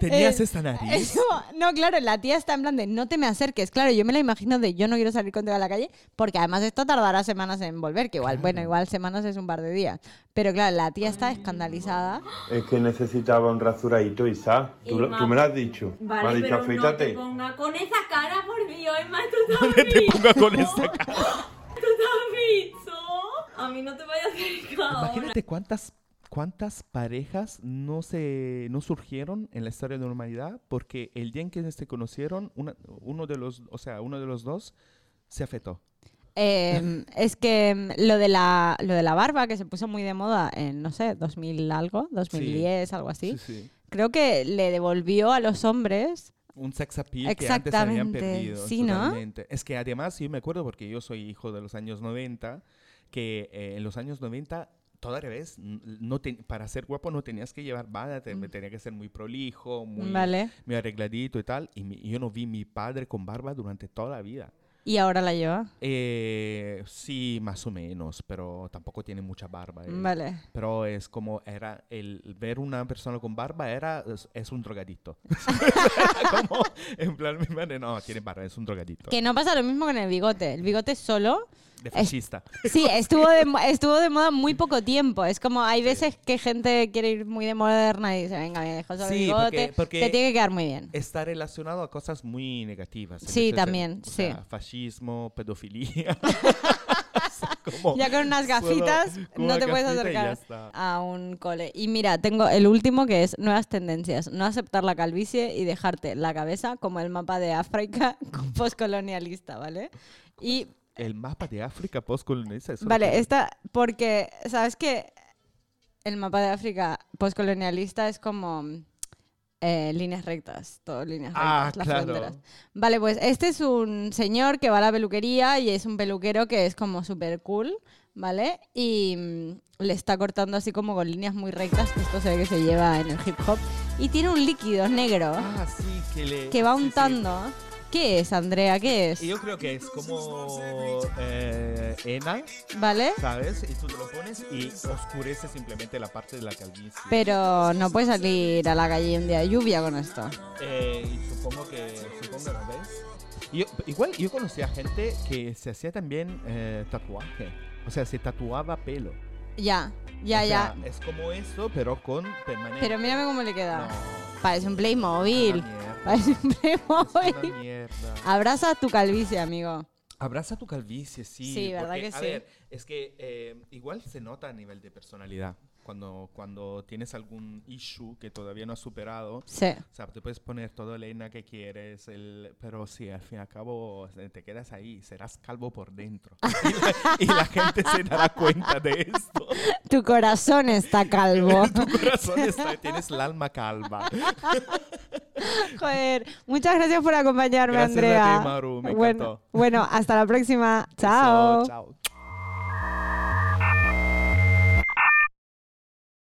¿Tenías 0.00 0.40
Eh, 0.40 0.44
esa 0.44 0.62
nariz? 0.62 0.80
Es 0.92 1.12
como- 1.16 1.42
no, 1.54 1.72
claro, 1.72 1.98
la 2.00 2.20
tía 2.20 2.36
está 2.36 2.54
en 2.54 2.62
plan 2.62 2.76
de 2.76 2.86
no 2.86 3.06
te 3.08 3.16
me 3.18 3.26
acerques. 3.26 3.70
Claro, 3.70 3.90
yo 3.92 4.04
me 4.04 4.12
la 4.12 4.18
imagino 4.18 4.58
de 4.58 4.74
yo 4.74 4.88
no 4.88 4.96
quiero 4.96 5.12
salir 5.12 5.32
contigo 5.32 5.54
a 5.54 5.58
la 5.58 5.68
calle 5.68 5.90
porque 6.16 6.38
además 6.38 6.62
esto 6.62 6.84
tardará 6.86 7.22
semanas 7.24 7.60
en 7.60 7.80
volver, 7.80 8.10
que 8.10 8.18
igual, 8.18 8.38
bueno, 8.38 8.60
igual 8.60 8.88
semanas 8.88 9.24
es 9.24 9.36
un 9.36 9.46
par 9.46 9.62
de 9.62 9.70
días. 9.70 10.00
Pero 10.34 10.52
claro, 10.52 10.76
la 10.76 10.90
tía 10.90 11.08
está 11.08 11.30
escandalizada. 11.30 12.20
Es 12.50 12.64
que 12.64 12.78
necesitaba 12.78 13.50
un 13.50 13.58
rasuradito, 13.60 14.26
Isa. 14.26 14.72
Tú, 14.86 14.98
Emma. 15.02 15.16
tú 15.16 15.26
me 15.26 15.34
lo 15.36 15.42
has 15.42 15.54
dicho. 15.54 15.94
me 16.00 16.14
has 16.16 16.22
Vale, 16.24 16.36
dicho, 16.42 16.60
pero 16.66 16.82
no 16.82 16.94
te 16.96 17.08
ponga 17.14 17.56
con 17.56 17.74
esa 17.74 17.96
cara, 18.10 18.44
por 18.46 18.66
Dios, 18.68 18.94
Emma, 19.00 19.18
tú 19.30 19.36
te 19.72 19.80
has 19.80 19.88
te 19.88 20.02
ponga 20.12 20.34
con 20.34 20.54
esa 20.60 20.92
cara. 20.92 21.46
¿Tú 21.74 21.86
visto? 22.34 22.75
A 23.56 23.68
mí 23.70 23.82
no 23.82 23.96
te 23.96 24.04
vayas 24.04 24.26
a. 24.78 24.98
Imagínate 25.00 25.44
cuántas, 25.44 25.92
cuántas 26.28 26.82
parejas 26.82 27.60
no, 27.62 28.02
se, 28.02 28.68
no 28.70 28.80
surgieron 28.80 29.48
en 29.52 29.64
la 29.64 29.70
historia 29.70 29.98
de 29.98 30.04
la 30.04 30.12
humanidad 30.12 30.60
porque 30.68 31.10
el 31.14 31.32
día 31.32 31.42
en 31.42 31.50
que 31.50 31.70
se 31.72 31.86
conocieron, 31.86 32.52
una- 32.54 32.76
uno, 33.00 33.26
de 33.26 33.36
los, 33.36 33.62
o 33.70 33.78
sea, 33.78 34.00
uno 34.00 34.20
de 34.20 34.26
los 34.26 34.44
dos 34.44 34.74
se 35.28 35.44
afectó. 35.44 35.80
Eh, 36.34 37.04
es 37.16 37.36
que 37.36 37.74
mm, 37.74 38.06
lo 38.06 38.18
de, 38.18 38.28
la, 38.28 38.76
lo 38.80 38.94
de 38.94 39.02
la 39.02 39.14
barba, 39.14 39.46
que 39.46 39.56
se 39.56 39.64
puso 39.64 39.88
muy 39.88 40.02
de 40.02 40.14
moda 40.14 40.50
en, 40.54 40.82
no 40.82 40.90
sé, 40.90 41.14
2000 41.14 41.70
algo, 41.72 42.08
2010, 42.10 42.92
algo 42.92 43.08
así, 43.08 43.38
sí. 43.38 43.70
creo 43.88 44.10
que 44.10 44.44
le 44.44 44.70
devolvió 44.70 45.32
a 45.32 45.40
los 45.40 45.64
hombres 45.64 46.34
Un 46.54 46.72
sex 46.72 46.98
appeal 46.98 47.34
que 47.36 47.48
antes 47.48 47.72
habían 47.74 48.12
perdido. 48.12 48.66
sí, 48.66 48.82
¿no? 48.82 49.14
Es 49.48 49.64
que 49.64 49.78
además 49.78 50.18
yo 50.18 50.28
me 50.28 50.38
acuerdo 50.38 50.62
porque 50.62 50.88
yo 50.88 51.00
soy 51.00 51.22
hijo 51.22 51.52
de 51.52 51.62
los 51.62 51.74
años 51.74 52.02
90, 52.02 52.62
que 53.10 53.48
eh, 53.52 53.74
en 53.76 53.84
los 53.84 53.96
años 53.96 54.20
90 54.20 54.70
todo 55.00 55.14
al 55.14 55.22
revés, 55.22 55.56
no 55.58 56.20
te- 56.20 56.42
para 56.42 56.66
ser 56.68 56.86
guapo 56.86 57.10
no 57.10 57.22
tenías 57.22 57.52
que 57.52 57.62
llevar 57.62 57.86
bada, 57.88 58.22
te- 58.22 58.34
tenía 58.48 58.70
que 58.70 58.78
ser 58.78 58.92
muy 58.92 59.08
prolijo, 59.10 59.84
muy, 59.84 60.10
Vale. 60.10 60.50
muy 60.64 60.74
arregladito 60.74 61.38
y 61.38 61.44
tal. 61.44 61.70
Y 61.74 61.84
mi- 61.84 62.00
yo 62.00 62.18
no 62.18 62.30
vi 62.30 62.46
mi 62.46 62.64
padre 62.64 63.06
con 63.06 63.26
barba 63.26 63.54
durante 63.54 63.88
toda 63.88 64.16
la 64.16 64.22
vida. 64.22 64.52
Y 64.84 64.96
ahora 64.98 65.20
la 65.20 65.34
lleva. 65.34 65.66
Eh, 65.80 66.82
sí, 66.86 67.40
más 67.42 67.66
o 67.66 67.70
menos, 67.72 68.22
pero 68.22 68.68
tampoco 68.72 69.02
tiene 69.04 69.20
mucha 69.20 69.48
barba. 69.48 69.82
él. 69.84 70.00
Vale. 70.00 70.40
Pero 70.52 70.86
es 70.86 71.08
como 71.08 71.42
era 71.44 71.84
el 71.90 72.22
ver 72.38 72.58
una 72.60 72.86
persona 72.86 73.18
con 73.18 73.34
barba 73.36 73.68
era 73.70 74.02
es, 74.06 74.28
es 74.32 74.50
un 74.52 74.62
drogadito. 74.62 75.18
como 76.48 76.62
en 76.96 77.16
plan 77.16 77.36
mi 77.38 77.54
madre 77.54 77.78
no 77.78 78.00
tiene 78.00 78.20
barba, 78.20 78.44
es 78.44 78.56
un 78.56 78.64
drogadito. 78.64 79.10
Que 79.10 79.20
no 79.22 79.34
pasa 79.34 79.54
lo 79.54 79.62
mismo 79.62 79.86
con 79.86 79.96
el 79.96 80.08
bigote. 80.08 80.54
El 80.54 80.62
bigote 80.62 80.94
solo. 80.94 81.48
De 81.82 81.88
es- 81.90 81.94
fascista. 81.94 82.42
Sí, 82.64 82.86
estuvo 82.90 83.28
de, 83.28 83.44
estuvo 83.70 83.94
de 83.96 84.08
moda 84.10 84.30
muy 84.30 84.54
poco 84.54 84.82
tiempo. 84.82 85.24
Es 85.24 85.38
como 85.38 85.62
hay 85.62 85.82
veces 85.82 86.16
que 86.24 86.38
gente 86.38 86.90
quiere 86.90 87.10
ir 87.10 87.26
muy 87.26 87.44
de 87.46 87.54
moderna 87.54 88.16
y 88.18 88.22
dice, 88.24 88.38
venga, 88.38 88.60
me 88.60 88.74
dejo 88.74 88.96
sobre 88.96 89.10
Sí, 89.10 89.24
bigote. 89.26 89.44
porque- 89.44 89.72
porque- 89.76 90.00
Te 90.00 90.10
tiene 90.10 90.28
que 90.28 90.32
quedar 90.32 90.50
muy 90.50 90.64
bien. 90.64 90.88
Está 90.92 91.24
relacionado 91.24 91.82
a 91.82 91.90
cosas 91.90 92.24
muy 92.24 92.64
negativas. 92.64 93.22
Sí, 93.26 93.52
también, 93.52 94.00
o 94.02 94.08
sí. 94.08 94.16
sea, 94.16 94.44
fascismo, 94.48 95.32
pedofilia. 95.36 96.16
Como 97.64 97.96
Ya 97.98 98.10
con 98.10 98.26
unas 98.26 98.46
gafitas 98.46 99.16
no 99.36 99.44
una 99.44 99.58
te 99.58 99.68
puedes 99.68 99.86
acercar 99.86 100.38
a 100.72 101.00
un 101.02 101.36
cole. 101.36 101.70
Y 101.74 101.88
mira, 101.88 102.18
tengo 102.18 102.48
el 102.48 102.66
último 102.66 103.06
que 103.06 103.22
es 103.22 103.38
nuevas 103.38 103.68
tendencias. 103.68 104.30
No 104.30 104.44
aceptar 104.44 104.82
la 104.84 104.94
calvicie 104.94 105.54
y 105.56 105.64
dejarte 105.64 106.14
la 106.14 106.32
cabeza 106.34 106.76
como 106.76 107.00
el 107.00 107.10
mapa 107.10 107.38
de 107.38 107.52
África 107.52 108.16
postcolonialista, 108.56 109.58
¿vale? 109.58 109.90
Y 110.40 110.66
El 110.96 111.14
mapa 111.14 111.46
de 111.46 111.62
África 111.62 112.00
postcolonialista. 112.00 112.74
Vale, 112.82 113.10
que- 113.10 113.18
esta, 113.18 113.50
porque, 113.72 114.30
¿sabes 114.48 114.76
que 114.76 115.12
El 116.04 116.16
mapa 116.16 116.40
de 116.40 116.48
África 116.50 116.98
postcolonialista 117.18 118.08
es 118.08 118.18
como 118.20 118.64
eh, 119.60 119.92
líneas 119.94 120.24
rectas, 120.24 120.80
todo 120.84 121.04
líneas 121.04 121.32
rectas, 121.32 121.44
Ah, 121.50 121.72
las 121.74 121.86
claro. 121.86 122.02
fronteras. 122.04 122.34
Vale, 122.74 123.00
pues 123.00 123.18
este 123.20 123.48
es 123.48 123.60
un 123.60 124.12
señor 124.12 124.58
que 124.60 124.70
va 124.70 124.78
a 124.78 124.82
la 124.82 124.92
peluquería 124.92 125.58
y 125.58 125.70
es 125.70 125.84
un 125.86 125.96
peluquero 125.96 126.46
que 126.46 126.66
es 126.66 126.76
como 126.76 127.02
súper 127.02 127.40
cool, 127.42 127.76
¿vale? 128.14 128.60
Y 128.74 129.16
mm, 129.16 129.82
le 129.82 129.92
está 129.94 130.16
cortando 130.16 130.56
así 130.58 130.70
como 130.72 130.94
con 130.94 131.10
líneas 131.10 131.34
muy 131.34 131.50
rectas, 131.50 131.90
que 131.92 132.00
esto 132.02 132.20
se 132.20 132.30
ve 132.30 132.36
que 132.42 132.46
se 132.46 132.62
lleva 132.62 133.00
en 133.00 133.08
el 133.10 133.18
hip 133.26 133.36
hop. 133.48 133.58
Y 133.98 134.08
tiene 134.10 134.28
un 134.28 134.44
líquido 134.44 134.88
negro 134.88 135.32
Ah, 135.34 135.66
sí, 135.66 136.02
que 136.14 136.24
le... 136.26 136.50
que 136.50 136.62
va 136.62 136.76
sí, 136.76 136.82
sí. 136.84 136.90
¿Qué 137.96 138.18
es, 138.18 138.30
Andrea? 138.34 138.78
¿Qué 138.78 139.12
es? 139.12 139.20
Yo 139.22 139.38
creo 139.38 139.56
que 139.56 139.76
es 139.76 139.86
como 139.88 140.60
eh, 141.18 141.96
Ena, 142.04 142.42
¿Vale? 142.76 143.12
¿sabes? 143.18 143.64
Y 143.66 143.72
tú 143.72 143.86
te 143.86 143.94
lo 143.96 144.10
pones 144.10 144.44
y 144.52 144.68
oscurece 144.86 145.48
simplemente 145.48 145.98
la 145.98 146.08
parte 146.08 146.36
de 146.36 146.42
la 146.42 146.54
calvicie. 146.54 146.92
Pero 147.08 147.72
no 147.72 147.88
puedes 147.88 148.10
salir 148.10 148.68
a 148.68 148.74
la 148.74 148.86
calle 148.86 149.16
un 149.16 149.26
día 149.26 149.38
de 149.38 149.48
lluvia 149.48 149.80
con 149.80 149.96
esto. 149.96 150.28
Eh, 150.60 151.06
y 151.10 151.34
supongo 151.34 151.66
que, 151.70 151.96
supongo, 152.22 152.52
¿lo 152.52 152.66
ves? 152.66 152.88
Yo- 153.50 153.64
igual 153.86 154.12
yo 154.12 154.30
conocía 154.30 154.68
gente 154.68 155.14
que 155.26 155.54
se 155.54 155.70
hacía 155.70 155.90
también 155.90 156.38
eh, 156.46 156.84
tatuaje. 156.90 157.48
O 157.86 157.90
sea, 157.90 158.04
se 158.04 158.18
tatuaba 158.18 158.76
pelo. 158.76 159.14
Ya, 159.56 159.90
ya, 160.22 160.42
O 160.42 160.46
ya. 160.46 160.46
sea, 160.46 160.76
es 160.84 161.00
como 161.00 161.32
eso, 161.32 161.70
pero 161.74 161.96
con 162.02 162.26
permanente. 162.44 162.78
Pero 162.86 162.98
mírame 162.98 163.24
cómo 163.24 163.42
le 163.42 163.54
queda. 163.54 163.88
No, 163.88 164.35
Parece 164.46 164.68
un 164.68 164.76
Playmobil. 164.76 165.54
mierda. 165.54 165.96
Parece 166.04 166.30
un 166.30 166.54
Playmobil. 166.54 167.88
Abraza 168.24 168.74
tu 168.76 168.88
calvicie, 168.88 169.40
amigo. 169.40 169.84
Abraza 170.20 170.56
tu 170.56 170.66
calvicie, 170.66 171.24
sí. 171.24 171.52
Sí, 171.52 171.72
¿verdad 171.72 171.88
porque, 171.88 172.00
que 172.02 172.06
a 172.06 172.20
sí? 172.20 172.24
ver, 172.26 172.46
es 172.70 172.86
que 172.86 173.16
eh, 173.18 173.60
igual 173.72 174.02
se 174.02 174.20
nota 174.20 174.48
a 174.48 174.52
nivel 174.52 174.80
de 174.80 174.90
personalidad. 174.92 175.56
Cuando, 175.86 176.30
cuando 176.32 176.82
tienes 176.84 177.14
algún 177.14 177.62
issue 177.68 178.16
que 178.18 178.28
todavía 178.32 178.66
no 178.66 178.72
has 178.72 178.80
superado, 178.80 179.44
Sí. 179.46 179.66
o 179.66 179.94
sea, 179.94 180.08
te 180.08 180.20
puedes 180.20 180.40
poner 180.40 180.70
todo 180.70 180.96
el 180.96 181.04
ENA 181.04 181.30
que 181.30 181.44
quieres, 181.44 182.08
el, 182.08 182.56
pero 182.60 182.88
sí, 182.88 183.08
al 183.08 183.20
fin 183.20 183.38
y 183.38 183.40
al 183.42 183.46
cabo 183.46 184.08
te 184.32 184.42
quedas 184.42 184.72
ahí, 184.72 185.00
serás 185.02 185.38
calvo 185.38 185.70
por 185.70 185.92
dentro. 185.92 186.36
y, 186.64 186.72
la, 186.72 187.16
y 187.20 187.26
la 187.26 187.44
gente 187.44 187.84
se 187.94 188.02
dará 188.02 188.28
cuenta 188.30 188.80
de 188.80 189.12
esto. 189.14 189.46
Tu 189.88 190.02
corazón 190.02 190.68
está 190.70 191.08
calvo. 191.08 191.68
tu 191.72 191.86
corazón 191.86 192.40
está, 192.40 192.76
tienes 192.78 193.08
el 193.08 193.20
alma 193.20 193.48
calva. 193.48 194.08
Joder, 195.78 196.26
muchas 196.46 196.74
gracias 196.74 197.00
por 197.00 197.14
acompañarme, 197.14 197.74
Gracias 197.76 197.96
a 197.96 198.00
Andrea. 198.00 198.38
ti, 198.40 198.44
Maru, 198.44 198.82
me 198.82 198.92
bueno, 198.92 199.24
encantó. 199.24 199.40
bueno, 199.52 199.86
hasta 199.88 200.16
la 200.16 200.26
próxima. 200.26 200.84
Eso, 200.88 200.96
Chao. 200.96 201.66
chao. 201.66 201.94